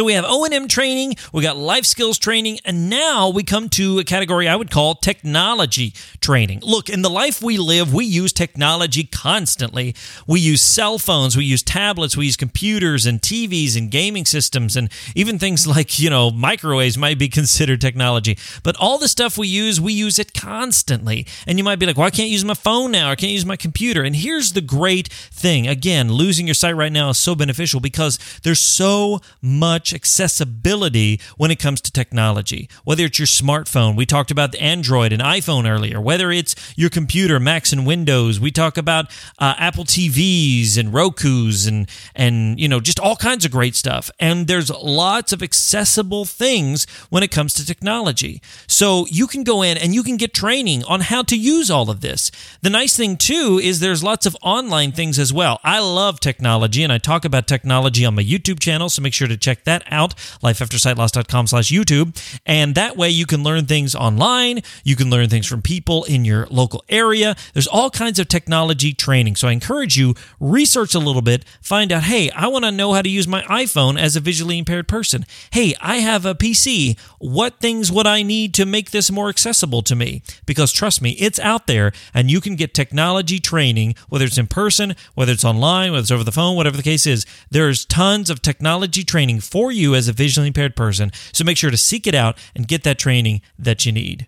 So 0.00 0.04
we 0.04 0.14
have 0.14 0.24
O&M 0.26 0.66
training, 0.66 1.16
we 1.30 1.42
got 1.42 1.58
life 1.58 1.84
skills 1.84 2.16
training, 2.16 2.60
and 2.64 2.88
now 2.88 3.28
we 3.28 3.42
come 3.42 3.68
to 3.68 3.98
a 3.98 4.04
category 4.04 4.48
I 4.48 4.56
would 4.56 4.70
call 4.70 4.94
technology 4.94 5.92
training. 6.22 6.60
Look, 6.62 6.88
in 6.88 7.02
the 7.02 7.10
life 7.10 7.42
we 7.42 7.58
live, 7.58 7.92
we 7.92 8.06
use 8.06 8.32
technology 8.32 9.04
constantly. 9.04 9.94
We 10.26 10.40
use 10.40 10.62
cell 10.62 10.96
phones, 10.96 11.36
we 11.36 11.44
use 11.44 11.62
tablets, 11.62 12.16
we 12.16 12.24
use 12.24 12.36
computers 12.38 13.04
and 13.04 13.20
TVs 13.20 13.76
and 13.76 13.90
gaming 13.90 14.24
systems 14.24 14.74
and 14.74 14.90
even 15.14 15.38
things 15.38 15.66
like, 15.76 15.98
you 15.98 16.08
know, 16.08 16.30
microwaves 16.30 16.96
might 16.96 17.18
be 17.18 17.28
considered 17.40 17.82
technology. 17.82 18.38
But 18.62 18.76
all 18.76 18.96
the 18.96 19.06
stuff 19.06 19.36
we 19.36 19.48
use, 19.48 19.82
we 19.82 19.92
use 19.92 20.18
it 20.18 20.32
constantly. 20.32 21.26
And 21.46 21.58
you 21.58 21.64
might 21.64 21.78
be 21.78 21.84
like, 21.84 21.98
"Well, 21.98 22.06
I 22.06 22.10
can't 22.10 22.30
use 22.30 22.42
my 22.42 22.54
phone 22.54 22.90
now, 22.90 23.10
I 23.10 23.16
can't 23.16 23.32
use 23.32 23.44
my 23.44 23.56
computer." 23.56 24.02
And 24.02 24.16
here's 24.16 24.54
the 24.54 24.62
great 24.62 25.08
thing. 25.08 25.68
Again, 25.68 26.10
losing 26.10 26.46
your 26.46 26.54
sight 26.54 26.74
right 26.74 26.90
now 26.90 27.10
is 27.10 27.18
so 27.18 27.34
beneficial 27.34 27.80
because 27.80 28.18
there's 28.44 28.60
so 28.60 29.20
much 29.42 29.89
accessibility 29.92 31.20
when 31.36 31.50
it 31.50 31.58
comes 31.58 31.80
to 31.82 31.92
technology. 31.92 32.68
Whether 32.84 33.04
it's 33.04 33.18
your 33.18 33.26
smartphone, 33.26 33.96
we 33.96 34.06
talked 34.06 34.30
about 34.30 34.52
the 34.52 34.62
Android 34.62 35.12
and 35.12 35.22
iPhone 35.22 35.68
earlier, 35.68 36.00
whether 36.00 36.30
it's 36.30 36.54
your 36.76 36.90
computer, 36.90 37.38
Macs 37.40 37.72
and 37.72 37.86
Windows, 37.86 38.40
we 38.40 38.50
talk 38.50 38.76
about 38.76 39.06
uh, 39.38 39.54
Apple 39.58 39.84
TVs 39.84 40.76
and 40.78 40.92
Roku's 40.92 41.66
and 41.66 41.88
and 42.14 42.58
you 42.58 42.68
know 42.68 42.80
just 42.80 43.00
all 43.00 43.16
kinds 43.16 43.44
of 43.44 43.50
great 43.50 43.74
stuff. 43.74 44.10
And 44.18 44.46
there's 44.46 44.70
lots 44.70 45.32
of 45.32 45.42
accessible 45.42 46.24
things 46.24 46.86
when 47.08 47.22
it 47.22 47.30
comes 47.30 47.54
to 47.54 47.66
technology. 47.66 48.42
So 48.66 49.06
you 49.08 49.26
can 49.26 49.44
go 49.44 49.62
in 49.62 49.78
and 49.78 49.94
you 49.94 50.02
can 50.02 50.16
get 50.16 50.34
training 50.34 50.84
on 50.84 51.00
how 51.00 51.22
to 51.22 51.36
use 51.36 51.70
all 51.70 51.90
of 51.90 52.00
this. 52.00 52.30
The 52.62 52.70
nice 52.70 52.96
thing 52.96 53.16
too 53.16 53.60
is 53.62 53.80
there's 53.80 54.02
lots 54.02 54.26
of 54.26 54.36
online 54.42 54.92
things 54.92 55.18
as 55.18 55.32
well. 55.32 55.60
I 55.64 55.80
love 55.80 56.20
technology 56.20 56.82
and 56.82 56.92
I 56.92 56.98
talk 56.98 57.24
about 57.24 57.46
technology 57.46 58.04
on 58.04 58.14
my 58.14 58.22
YouTube 58.24 58.60
channel, 58.60 58.88
so 58.88 59.02
make 59.02 59.14
sure 59.14 59.28
to 59.28 59.36
check 59.36 59.64
that 59.64 59.69
that 59.70 59.84
out, 59.86 60.14
lifeaftersightloss.com 60.42 61.46
slash 61.46 61.70
YouTube. 61.70 62.16
And 62.44 62.74
that 62.74 62.96
way 62.96 63.08
you 63.08 63.26
can 63.26 63.42
learn 63.42 63.66
things 63.66 63.94
online. 63.94 64.60
You 64.84 64.96
can 64.96 65.10
learn 65.10 65.28
things 65.28 65.46
from 65.46 65.62
people 65.62 66.04
in 66.04 66.24
your 66.24 66.46
local 66.50 66.84
area. 66.88 67.36
There's 67.54 67.66
all 67.66 67.90
kinds 67.90 68.18
of 68.18 68.28
technology 68.28 68.92
training. 68.92 69.36
So 69.36 69.48
I 69.48 69.52
encourage 69.52 69.96
you, 69.96 70.14
research 70.38 70.94
a 70.94 70.98
little 70.98 71.22
bit, 71.22 71.44
find 71.60 71.92
out, 71.92 72.04
hey, 72.04 72.30
I 72.30 72.48
want 72.48 72.64
to 72.64 72.72
know 72.72 72.92
how 72.92 73.02
to 73.02 73.08
use 73.08 73.28
my 73.28 73.42
iPhone 73.42 73.98
as 73.98 74.16
a 74.16 74.20
visually 74.20 74.58
impaired 74.58 74.88
person. 74.88 75.24
Hey, 75.52 75.74
I 75.80 75.96
have 75.96 76.26
a 76.26 76.34
PC. 76.34 76.98
What 77.18 77.60
things 77.60 77.92
would 77.92 78.06
I 78.06 78.22
need 78.22 78.54
to 78.54 78.66
make 78.66 78.90
this 78.90 79.10
more 79.10 79.28
accessible 79.28 79.82
to 79.82 79.94
me? 79.94 80.22
Because 80.46 80.72
trust 80.72 81.00
me, 81.00 81.10
it's 81.12 81.38
out 81.38 81.66
there 81.66 81.92
and 82.12 82.30
you 82.30 82.40
can 82.40 82.56
get 82.56 82.74
technology 82.74 83.38
training, 83.38 83.94
whether 84.08 84.24
it's 84.24 84.38
in 84.38 84.48
person, 84.48 84.96
whether 85.14 85.32
it's 85.32 85.44
online, 85.44 85.92
whether 85.92 86.02
it's 86.02 86.10
over 86.10 86.24
the 86.24 86.32
phone, 86.32 86.56
whatever 86.56 86.76
the 86.76 86.82
case 86.82 87.06
is. 87.06 87.24
There's 87.50 87.84
tons 87.84 88.30
of 88.30 88.42
technology 88.42 89.04
training 89.04 89.40
for 89.40 89.59
for 89.60 89.70
you 89.70 89.94
as 89.94 90.08
a 90.08 90.12
visually 90.14 90.46
impaired 90.46 90.74
person. 90.74 91.10
So 91.34 91.44
make 91.44 91.58
sure 91.58 91.70
to 91.70 91.76
seek 91.76 92.06
it 92.06 92.14
out 92.14 92.38
and 92.56 92.66
get 92.66 92.82
that 92.84 92.98
training 92.98 93.42
that 93.58 93.84
you 93.84 93.92
need. 93.92 94.26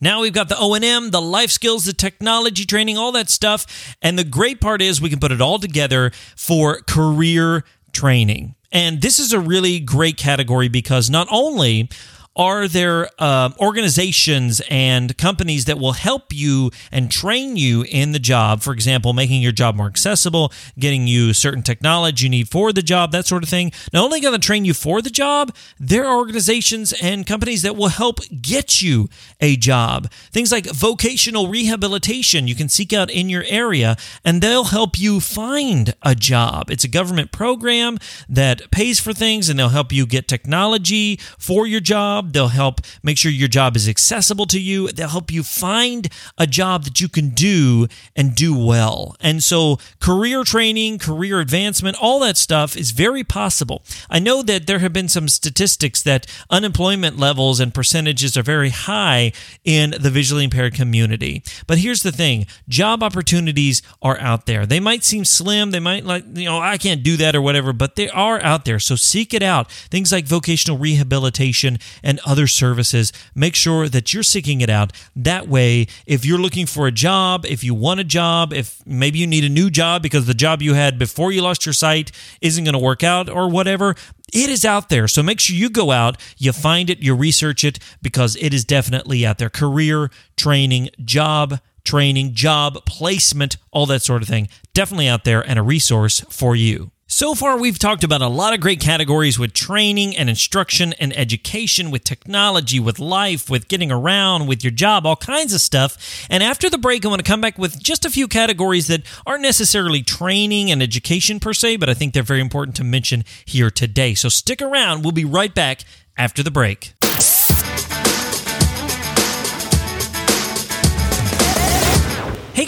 Now 0.00 0.22
we've 0.22 0.32
got 0.32 0.48
the 0.48 0.58
O&M, 0.58 1.10
the 1.10 1.20
life 1.20 1.50
skills, 1.50 1.84
the 1.84 1.92
technology 1.92 2.64
training, 2.64 2.96
all 2.96 3.12
that 3.12 3.28
stuff. 3.28 3.94
And 4.00 4.18
the 4.18 4.24
great 4.24 4.58
part 4.62 4.80
is 4.80 4.98
we 4.98 5.10
can 5.10 5.20
put 5.20 5.30
it 5.30 5.42
all 5.42 5.58
together 5.58 6.10
for 6.36 6.80
career 6.80 7.64
training. 7.92 8.54
And 8.72 9.02
this 9.02 9.18
is 9.18 9.34
a 9.34 9.40
really 9.40 9.78
great 9.78 10.16
category 10.16 10.68
because 10.68 11.10
not 11.10 11.28
only 11.30 11.90
are 12.36 12.68
there 12.68 13.08
uh, 13.18 13.50
organizations 13.58 14.60
and 14.68 15.16
companies 15.16 15.64
that 15.64 15.78
will 15.78 15.92
help 15.92 16.32
you 16.32 16.70
and 16.92 17.10
train 17.10 17.56
you 17.56 17.84
in 17.88 18.12
the 18.12 18.18
job? 18.18 18.60
For 18.60 18.72
example, 18.72 19.14
making 19.14 19.40
your 19.40 19.52
job 19.52 19.74
more 19.74 19.86
accessible, 19.86 20.52
getting 20.78 21.06
you 21.06 21.32
certain 21.32 21.62
technology 21.62 22.26
you 22.26 22.30
need 22.30 22.48
for 22.48 22.72
the 22.72 22.82
job, 22.82 23.12
that 23.12 23.26
sort 23.26 23.42
of 23.42 23.48
thing. 23.48 23.72
Not 23.92 24.04
only 24.04 24.20
going 24.20 24.38
to 24.38 24.44
train 24.44 24.64
you 24.64 24.74
for 24.74 25.00
the 25.00 25.10
job, 25.10 25.54
there 25.78 26.04
are 26.04 26.16
organizations 26.16 26.92
and 27.00 27.26
companies 27.26 27.62
that 27.62 27.76
will 27.76 27.88
help 27.88 28.20
get 28.42 28.82
you 28.82 29.08
a 29.40 29.56
job. 29.56 30.10
Things 30.30 30.52
like 30.52 30.66
vocational 30.66 31.48
rehabilitation 31.48 32.48
you 32.48 32.54
can 32.54 32.68
seek 32.68 32.92
out 32.92 33.10
in 33.10 33.28
your 33.28 33.44
area, 33.48 33.96
and 34.24 34.42
they'll 34.42 34.64
help 34.64 34.98
you 34.98 35.20
find 35.20 35.94
a 36.02 36.14
job. 36.14 36.70
It's 36.70 36.84
a 36.84 36.88
government 36.88 37.32
program 37.32 37.98
that 38.28 38.70
pays 38.70 39.00
for 39.00 39.12
things, 39.12 39.48
and 39.48 39.58
they'll 39.58 39.68
help 39.70 39.92
you 39.92 40.06
get 40.06 40.28
technology 40.28 41.18
for 41.38 41.66
your 41.66 41.80
job 41.80 42.25
job. 42.26 42.32
They'll 42.32 42.48
help 42.48 42.80
make 43.02 43.18
sure 43.18 43.30
your 43.30 43.48
job 43.48 43.76
is 43.76 43.88
accessible 43.88 44.46
to 44.46 44.60
you. 44.60 44.88
They'll 44.88 45.08
help 45.08 45.30
you 45.30 45.42
find 45.42 46.08
a 46.38 46.46
job 46.46 46.84
that 46.84 47.00
you 47.00 47.08
can 47.08 47.30
do 47.30 47.86
and 48.14 48.34
do 48.34 48.56
well. 48.56 49.16
And 49.20 49.42
so, 49.42 49.78
career 50.00 50.44
training, 50.44 50.98
career 50.98 51.40
advancement, 51.40 51.96
all 52.00 52.20
that 52.20 52.36
stuff 52.36 52.76
is 52.76 52.90
very 52.90 53.24
possible. 53.24 53.82
I 54.10 54.18
know 54.18 54.42
that 54.42 54.66
there 54.66 54.80
have 54.80 54.92
been 54.92 55.08
some 55.08 55.28
statistics 55.28 56.02
that 56.02 56.26
unemployment 56.50 57.18
levels 57.18 57.60
and 57.60 57.72
percentages 57.74 58.36
are 58.36 58.42
very 58.42 58.70
high 58.70 59.32
in 59.64 59.94
the 59.98 60.10
visually 60.10 60.44
impaired 60.44 60.74
community. 60.74 61.42
But 61.66 61.78
here's 61.78 62.02
the 62.02 62.12
thing 62.12 62.46
job 62.68 63.02
opportunities 63.02 63.82
are 64.02 64.18
out 64.18 64.46
there. 64.46 64.66
They 64.66 64.80
might 64.80 65.04
seem 65.04 65.24
slim, 65.24 65.70
they 65.70 65.80
might 65.80 66.04
like, 66.04 66.24
you 66.34 66.46
know, 66.46 66.58
I 66.58 66.78
can't 66.78 67.02
do 67.02 67.16
that 67.16 67.34
or 67.34 67.42
whatever, 67.42 67.72
but 67.72 67.96
they 67.96 68.08
are 68.10 68.42
out 68.42 68.64
there. 68.64 68.78
So, 68.78 68.96
seek 68.96 69.34
it 69.34 69.42
out. 69.42 69.70
Things 69.70 70.12
like 70.12 70.26
vocational 70.26 70.78
rehabilitation 70.78 71.78
and 72.02 72.15
and 72.16 72.30
other 72.30 72.46
services. 72.46 73.12
Make 73.34 73.54
sure 73.54 73.88
that 73.88 74.14
you're 74.14 74.22
seeking 74.22 74.60
it 74.60 74.70
out. 74.70 74.92
That 75.14 75.48
way, 75.48 75.86
if 76.06 76.24
you're 76.24 76.38
looking 76.38 76.66
for 76.66 76.86
a 76.86 76.92
job, 76.92 77.44
if 77.44 77.62
you 77.62 77.74
want 77.74 78.00
a 78.00 78.04
job, 78.04 78.52
if 78.52 78.84
maybe 78.86 79.18
you 79.18 79.26
need 79.26 79.44
a 79.44 79.48
new 79.48 79.70
job 79.70 80.02
because 80.02 80.26
the 80.26 80.34
job 80.34 80.62
you 80.62 80.74
had 80.74 80.98
before 80.98 81.32
you 81.32 81.42
lost 81.42 81.66
your 81.66 81.72
sight 81.72 82.12
isn't 82.40 82.64
going 82.64 82.72
to 82.72 82.78
work 82.78 83.04
out 83.04 83.28
or 83.28 83.48
whatever, 83.50 83.94
it 84.32 84.48
is 84.48 84.64
out 84.64 84.88
there. 84.88 85.06
So 85.08 85.22
make 85.22 85.40
sure 85.40 85.56
you 85.56 85.68
go 85.68 85.90
out, 85.90 86.16
you 86.38 86.52
find 86.52 86.88
it, 86.88 87.02
you 87.02 87.14
research 87.14 87.64
it 87.64 87.78
because 88.00 88.36
it 88.36 88.54
is 88.54 88.64
definitely 88.64 89.26
out 89.26 89.38
there. 89.38 89.50
Career, 89.50 90.10
training, 90.36 90.90
job, 91.04 91.60
training, 91.84 92.32
job, 92.32 92.84
placement, 92.86 93.56
all 93.70 93.86
that 93.86 94.02
sort 94.02 94.22
of 94.22 94.28
thing. 94.28 94.48
Definitely 94.74 95.08
out 95.08 95.24
there 95.24 95.42
and 95.42 95.58
a 95.58 95.62
resource 95.62 96.20
for 96.30 96.56
you. 96.56 96.90
So 97.08 97.36
far, 97.36 97.56
we've 97.56 97.78
talked 97.78 98.02
about 98.02 98.20
a 98.20 98.26
lot 98.26 98.52
of 98.52 98.58
great 98.58 98.80
categories 98.80 99.38
with 99.38 99.52
training 99.52 100.16
and 100.16 100.28
instruction 100.28 100.92
and 100.94 101.16
education, 101.16 101.92
with 101.92 102.02
technology, 102.02 102.80
with 102.80 102.98
life, 102.98 103.48
with 103.48 103.68
getting 103.68 103.92
around, 103.92 104.48
with 104.48 104.64
your 104.64 104.72
job, 104.72 105.06
all 105.06 105.14
kinds 105.14 105.54
of 105.54 105.60
stuff. 105.60 106.26
And 106.28 106.42
after 106.42 106.68
the 106.68 106.78
break, 106.78 107.04
I 107.04 107.08
want 107.08 107.24
to 107.24 107.30
come 107.30 107.40
back 107.40 107.58
with 107.58 107.80
just 107.80 108.04
a 108.04 108.10
few 108.10 108.26
categories 108.26 108.88
that 108.88 109.02
aren't 109.24 109.42
necessarily 109.42 110.02
training 110.02 110.72
and 110.72 110.82
education 110.82 111.38
per 111.38 111.52
se, 111.52 111.76
but 111.76 111.88
I 111.88 111.94
think 111.94 112.12
they're 112.12 112.24
very 112.24 112.40
important 112.40 112.76
to 112.78 112.84
mention 112.84 113.22
here 113.44 113.70
today. 113.70 114.14
So 114.14 114.28
stick 114.28 114.60
around. 114.60 115.04
We'll 115.04 115.12
be 115.12 115.24
right 115.24 115.54
back 115.54 115.82
after 116.18 116.42
the 116.42 116.50
break. 116.50 116.92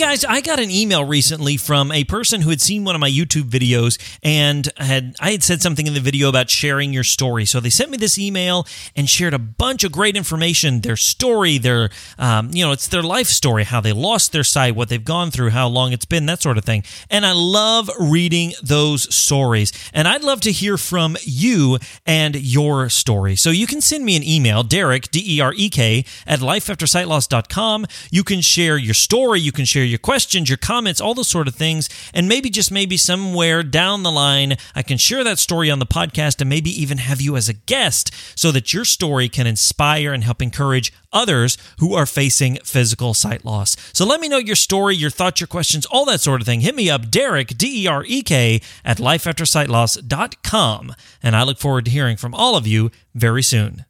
Guys, 0.09 0.25
I 0.25 0.41
got 0.41 0.59
an 0.59 0.71
email 0.71 1.05
recently 1.05 1.59
from 1.59 1.93
a 1.93 2.03
person 2.03 2.41
who 2.41 2.49
had 2.49 2.63
seen 2.63 2.83
one 2.83 2.95
of 2.95 2.99
my 2.99 3.11
YouTube 3.11 3.51
videos 3.51 3.99
and 4.23 4.67
had 4.79 5.15
I 5.21 5.33
had 5.33 5.43
said 5.43 5.61
something 5.61 5.87
in 5.87 5.93
the 5.93 6.01
video 6.01 6.31
about 6.31 6.49
sharing 6.49 6.95
your 6.95 7.05
story. 7.05 7.45
So 7.45 7.61
they 7.61 7.69
sent 7.69 7.91
me 7.91 7.99
this 7.99 8.19
email 8.19 8.67
and 8.97 9.07
shared 9.07 9.35
a 9.35 9.39
bunch 9.39 9.85
of 9.85 9.93
great 9.93 10.17
information, 10.17 10.81
their 10.81 10.97
story, 10.97 11.59
their 11.59 11.91
um, 12.19 12.49
you 12.55 12.65
know, 12.65 12.73
it's 12.73 12.89
their 12.89 13.03
life 13.03 13.27
story, 13.27 13.65
how 13.65 13.83
they 13.83 13.93
lost 13.93 14.33
their 14.33 14.45
sight, 14.45 14.75
what 14.75 14.89
they've 14.89 15.05
gone 15.05 15.31
through, 15.31 15.51
how 15.51 15.69
long 15.69 15.93
it's 15.93 16.07
been, 16.07 16.25
that 16.25 16.41
sort 16.41 16.57
of 16.57 16.65
thing. 16.65 16.85
And 17.11 17.27
I 17.27 17.33
love 17.33 17.91
reading 18.01 18.55
those 18.63 19.15
stories. 19.15 19.75
And 19.93 20.09
I'd 20.09 20.25
love 20.25 20.41
to 20.41 20.53
hear 20.53 20.79
from 20.79 21.19
you 21.21 21.77
and 22.07 22.35
your 22.35 22.89
story. 22.89 23.37
So 23.37 23.51
you 23.51 23.67
can 23.67 23.83
send 23.83 24.07
me 24.07 24.17
an 24.17 24.23
email, 24.23 24.63
Derek, 24.63 25.11
D 25.11 25.23
E 25.37 25.43
R 25.43 25.53
E 25.55 25.69
K, 25.69 26.07
at 26.27 26.41
lifeaftersightloss.com. 26.41 27.85
You 28.11 28.25
can 28.25 28.41
share 28.41 28.79
your 28.79 28.95
story, 28.95 29.41
you 29.41 29.53
can 29.53 29.67
share 29.67 29.85
your 29.85 29.98
your 29.99 30.03
questions, 30.03 30.49
your 30.49 30.59
comments, 30.59 31.01
all 31.01 31.15
those 31.15 31.29
sort 31.29 31.49
of 31.49 31.57
things. 31.57 31.89
And 32.15 32.29
maybe, 32.29 32.51
just 32.51 32.71
maybe, 32.71 32.97
somewhere 32.97 33.65
down 33.65 34.05
the 34.05 34.13
line, 34.13 34.57
I 34.75 34.83
can 34.83 34.97
share 34.97 35.25
that 35.25 35.41
story 35.41 35.71
on 35.71 35.81
the 35.81 35.87
podcast 35.87 36.41
and 36.41 36.49
maybe 36.49 36.71
even 36.71 36.99
have 36.99 37.21
you 37.21 37.37
as 37.37 37.49
a 37.49 37.53
guest 37.53 38.13
so 38.39 38.53
that 38.53 38.73
your 38.73 38.85
story 38.85 39.29
can 39.29 39.47
inspire 39.49 40.13
and 40.13 40.23
help 40.23 40.41
encourage 40.41 40.93
others 41.13 41.59
who 41.81 41.95
are 41.95 42.07
facing 42.07 42.59
physical 42.65 43.13
sight 43.13 43.45
loss. 43.45 43.77
So 43.93 44.07
let 44.07 44.21
me 44.21 44.29
know 44.29 44.39
your 44.39 44.55
story, 44.57 44.95
your 44.95 45.11
thoughts, 45.11 45.41
your 45.41 45.49
questions, 45.49 45.85
all 45.87 46.05
that 46.05 46.21
sort 46.21 46.41
of 46.41 46.47
thing. 46.47 46.61
Hit 46.61 46.77
me 46.77 46.89
up, 46.89 47.11
Derek, 47.11 47.59
D 47.59 47.85
E 47.85 47.87
R 47.89 48.05
E 48.07 48.23
K, 48.23 48.61
at 48.85 48.99
lifeaftersightloss.com. 48.99 50.95
And 51.23 51.35
I 51.35 51.43
look 51.43 51.59
forward 51.59 51.87
to 51.87 51.91
hearing 51.91 52.17
from 52.17 52.35
all 52.35 52.55
of 52.57 52.67
you 52.67 52.93
very 53.15 53.43
soon. 53.43 53.85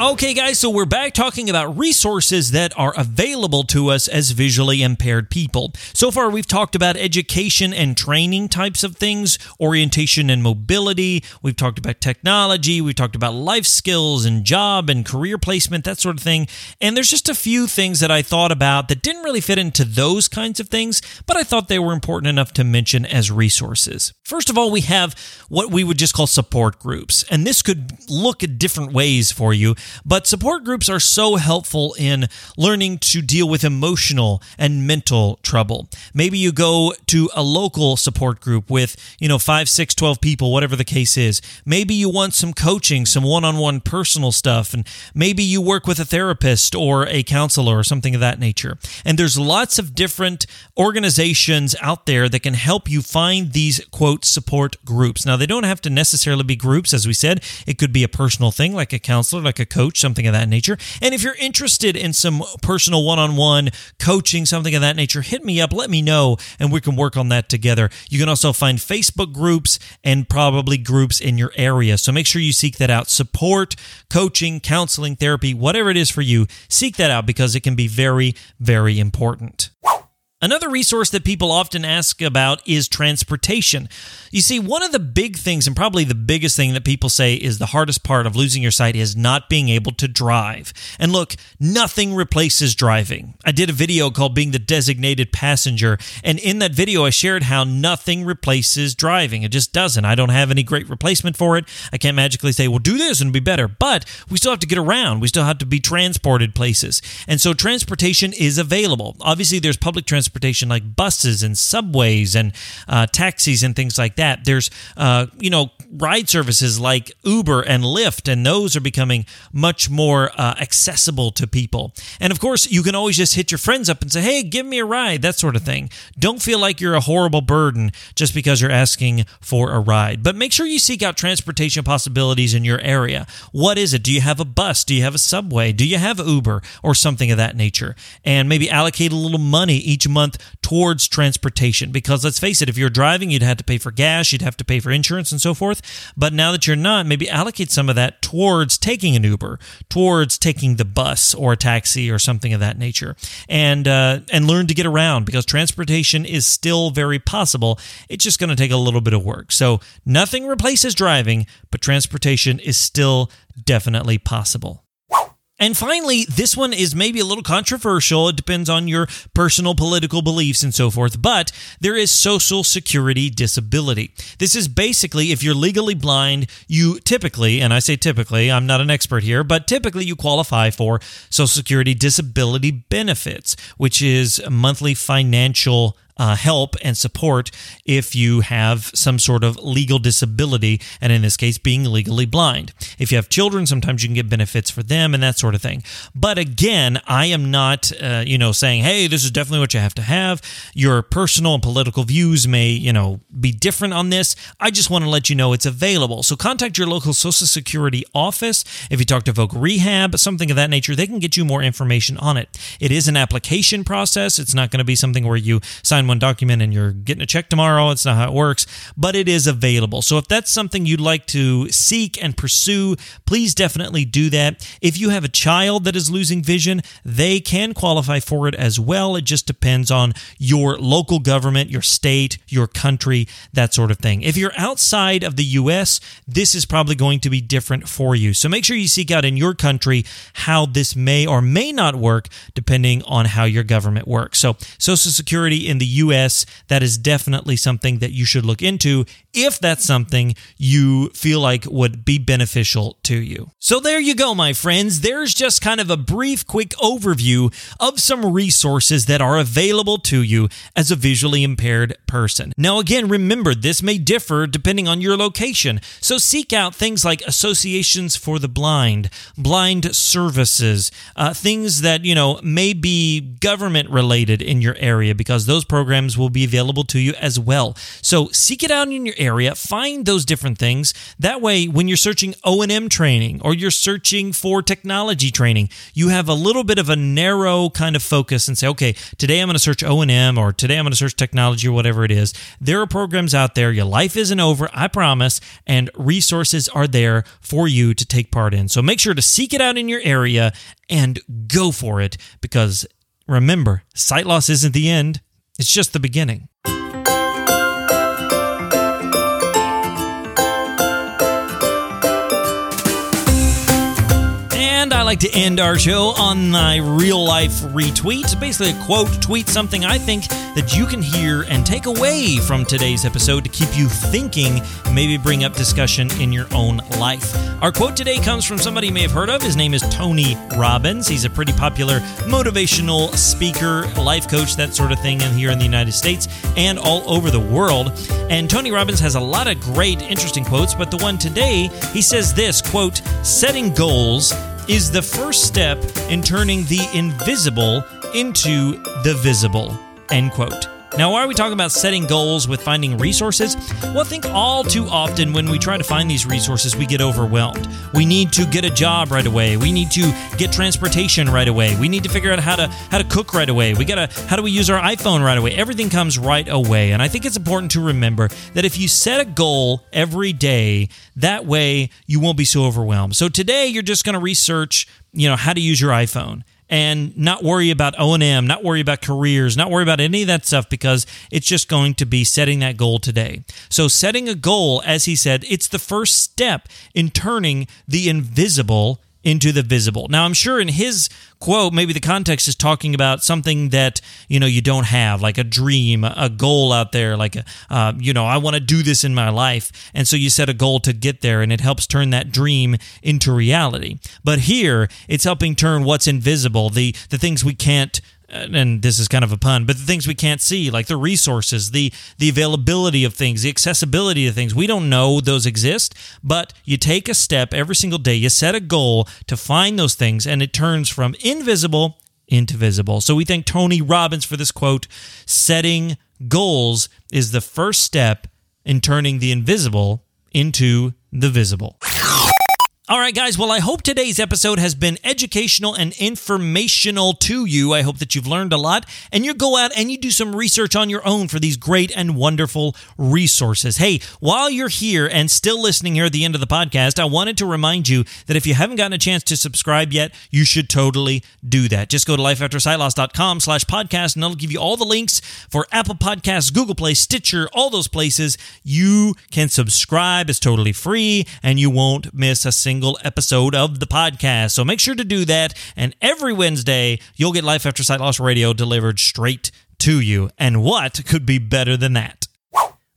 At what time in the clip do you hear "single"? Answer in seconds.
417.74-417.98, 462.52-462.77, 462.78-462.98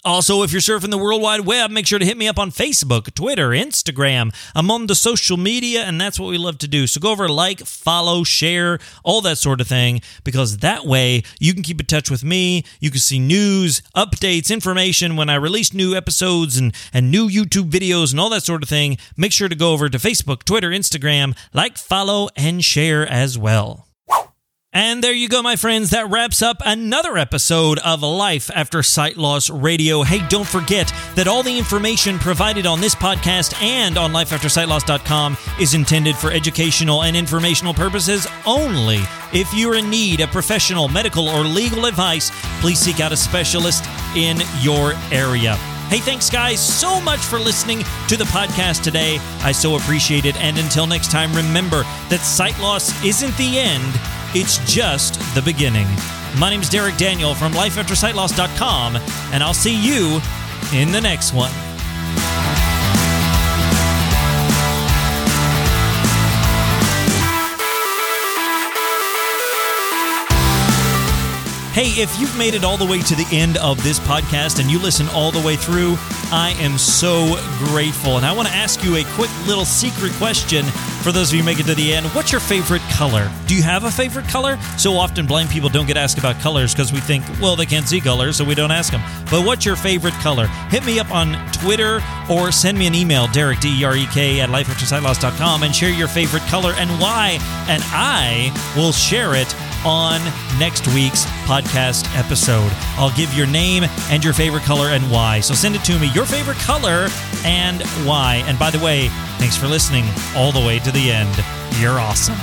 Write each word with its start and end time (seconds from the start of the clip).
Also, 0.03 0.41
if 0.41 0.51
you're 0.51 0.61
surfing 0.61 0.89
the 0.89 0.97
World 0.97 1.21
Wide 1.21 1.41
Web, 1.41 1.69
make 1.69 1.85
sure 1.85 1.99
to 1.99 2.05
hit 2.05 2.17
me 2.17 2.27
up 2.27 2.39
on 2.39 2.49
Facebook, 2.49 3.13
Twitter, 3.13 3.49
Instagram. 3.49 4.33
I'm 4.55 4.71
on 4.71 4.87
the 4.87 4.95
social 4.95 5.37
media, 5.37 5.83
and 5.83 6.01
that's 6.01 6.19
what 6.19 6.29
we 6.29 6.39
love 6.39 6.57
to 6.59 6.67
do. 6.67 6.87
So 6.87 6.99
go 6.99 7.11
over, 7.11 7.29
like, 7.29 7.59
follow, 7.59 8.23
share, 8.23 8.79
all 9.03 9.21
that 9.21 9.37
sort 9.37 9.61
of 9.61 9.67
thing, 9.67 10.01
because 10.23 10.57
that 10.57 10.87
way 10.87 11.21
you 11.39 11.53
can 11.53 11.61
keep 11.61 11.79
in 11.79 11.85
touch 11.85 12.09
with 12.09 12.23
me. 12.23 12.63
You 12.79 12.89
can 12.89 12.99
see 12.99 13.19
news, 13.19 13.83
updates, 13.95 14.51
information 14.51 15.17
when 15.17 15.29
I 15.29 15.35
release 15.35 15.71
new 15.71 15.95
episodes 15.95 16.57
and, 16.57 16.73
and 16.91 17.11
new 17.11 17.29
YouTube 17.29 17.69
videos 17.69 18.09
and 18.09 18.19
all 18.19 18.29
that 18.31 18.41
sort 18.41 18.63
of 18.63 18.69
thing. 18.69 18.97
Make 19.15 19.31
sure 19.31 19.49
to 19.49 19.55
go 19.55 19.71
over 19.71 19.87
to 19.87 19.99
Facebook, 19.99 20.45
Twitter, 20.45 20.71
Instagram, 20.71 21.37
like, 21.53 21.77
follow, 21.77 22.29
and 22.35 22.65
share 22.65 23.07
as 23.07 23.37
well. 23.37 23.90
And 24.73 25.03
there 25.03 25.11
you 25.11 25.27
go, 25.27 25.41
my 25.41 25.57
friends. 25.57 25.89
That 25.89 26.09
wraps 26.09 26.41
up 26.41 26.61
another 26.65 27.17
episode 27.17 27.77
of 27.79 28.03
Life 28.03 28.49
After 28.55 28.81
Sight 28.81 29.17
Loss 29.17 29.49
Radio. 29.49 30.03
Hey, 30.03 30.25
don't 30.29 30.47
forget 30.47 30.93
that 31.15 31.27
all 31.27 31.43
the 31.43 31.57
information 31.57 32.17
provided 32.17 32.65
on 32.65 32.79
this 32.79 32.95
podcast 32.95 33.61
and 33.61 33.97
on 33.97 34.13
lifeaftersightloss.com 34.13 35.35
is 35.59 35.73
intended 35.73 36.15
for 36.15 36.31
educational 36.31 37.03
and 37.03 37.17
informational 37.17 37.73
purposes 37.73 38.25
only. 38.45 38.99
If 39.33 39.53
you're 39.53 39.75
in 39.75 39.89
need 39.89 40.21
of 40.21 40.29
professional, 40.29 40.87
medical, 40.87 41.27
or 41.27 41.43
legal 41.43 41.85
advice, 41.85 42.31
please 42.61 42.79
seek 42.79 43.01
out 43.01 43.11
a 43.11 43.17
specialist 43.17 43.83
in 44.15 44.37
your 44.61 44.93
area. 45.11 45.55
Hey, 45.89 45.99
thanks, 45.99 46.29
guys, 46.29 46.65
so 46.65 47.01
much 47.01 47.19
for 47.19 47.39
listening 47.39 47.79
to 48.07 48.15
the 48.15 48.23
podcast 48.23 48.83
today. 48.83 49.17
I 49.41 49.51
so 49.51 49.75
appreciate 49.75 50.23
it. 50.23 50.37
And 50.37 50.57
until 50.57 50.87
next 50.87 51.11
time, 51.11 51.33
remember 51.33 51.83
that 52.07 52.21
sight 52.21 52.57
loss 52.61 53.03
isn't 53.03 53.35
the 53.35 53.59
end 53.59 53.99
it's 54.33 54.57
just 54.71 55.15
the 55.35 55.41
beginning. 55.41 55.87
My 56.37 56.49
name 56.49 56.61
is 56.61 56.69
Derek 56.69 56.97
Daniel 56.97 57.35
from 57.35 57.53
LifeAfterSightLoss.com, 57.53 58.95
and 59.33 59.43
I'll 59.43 59.53
see 59.53 59.75
you 59.75 60.21
in 60.73 60.91
the 60.91 61.01
next 61.01 61.33
one. 61.33 61.51
Hey, 71.73 71.87
if 72.01 72.19
you've 72.19 72.37
made 72.37 72.53
it 72.53 72.65
all 72.65 72.75
the 72.75 72.85
way 72.85 72.99
to 72.99 73.15
the 73.15 73.25
end 73.31 73.55
of 73.55 73.81
this 73.81 73.97
podcast 73.97 74.59
and 74.59 74.69
you 74.69 74.77
listen 74.77 75.07
all 75.13 75.31
the 75.31 75.39
way 75.39 75.55
through, 75.55 75.95
I 76.29 76.53
am 76.59 76.77
so 76.77 77.37
grateful. 77.59 78.17
And 78.17 78.25
I 78.25 78.33
want 78.33 78.49
to 78.49 78.53
ask 78.53 78.83
you 78.83 78.97
a 78.97 79.05
quick 79.15 79.29
little 79.47 79.63
secret 79.63 80.11
question 80.15 80.65
for 81.01 81.13
those 81.13 81.31
of 81.31 81.37
you 81.37 81.45
make 81.45 81.61
it 81.61 81.67
to 81.67 81.73
the 81.73 81.93
end. 81.93 82.07
What's 82.07 82.33
your 82.33 82.41
favorite 82.41 82.81
color? 82.91 83.31
Do 83.47 83.55
you 83.55 83.63
have 83.63 83.85
a 83.85 83.91
favorite 83.91 84.27
color? 84.27 84.57
So 84.77 84.95
often, 84.95 85.25
blind 85.25 85.49
people 85.49 85.69
don't 85.69 85.87
get 85.87 85.95
asked 85.95 86.17
about 86.17 86.41
colors 86.41 86.73
because 86.73 86.91
we 86.91 86.99
think, 86.99 87.23
well, 87.41 87.55
they 87.55 87.65
can't 87.65 87.87
see 87.87 88.01
colors, 88.01 88.35
so 88.35 88.43
we 88.43 88.53
don't 88.53 88.71
ask 88.71 88.91
them. 88.91 89.01
But 89.31 89.45
what's 89.45 89.65
your 89.65 89.77
favorite 89.77 90.13
color? 90.15 90.47
Hit 90.69 90.85
me 90.85 90.99
up 90.99 91.09
on 91.09 91.37
Twitter 91.53 92.01
or 92.29 92.51
send 92.51 92.77
me 92.77 92.85
an 92.85 92.95
email, 92.95 93.27
Derek, 93.27 93.61
D 93.61 93.79
E 93.79 93.85
R 93.85 93.95
E 93.95 94.07
K, 94.07 94.41
at 94.41 94.49
lifeaftersightloss.com, 94.49 95.63
and 95.63 95.73
share 95.73 95.89
your 95.89 96.09
favorite 96.09 96.43
color 96.43 96.73
and 96.75 96.89
why. 96.99 97.39
And 97.69 97.81
I 97.87 98.51
will 98.75 98.91
share 98.91 99.35
it 99.35 99.55
on 99.85 100.21
next 100.59 100.87
week's 100.87 101.25
podcast 101.45 102.05
episode. 102.17 102.71
I'll 102.97 103.15
give 103.15 103.33
your 103.33 103.47
name 103.47 103.83
and 104.09 104.23
your 104.23 104.33
favorite 104.33 104.63
color 104.63 104.87
and 104.87 105.03
why. 105.11 105.39
So 105.39 105.53
send 105.53 105.75
it 105.75 105.83
to 105.85 105.99
me, 105.99 106.11
your 106.13 106.25
favorite 106.25 106.57
color 106.57 107.07
and 107.45 107.81
why. 108.05 108.43
And 108.45 108.57
by 108.57 108.69
the 108.69 108.79
way, 108.79 109.09
thanks 109.37 109.57
for 109.57 109.67
listening 109.67 110.05
all 110.35 110.51
the 110.51 110.59
way 110.59 110.79
to 110.79 110.91
the 110.91 111.11
end. 111.11 111.35
You're 111.79 111.99
awesome. 111.99 112.37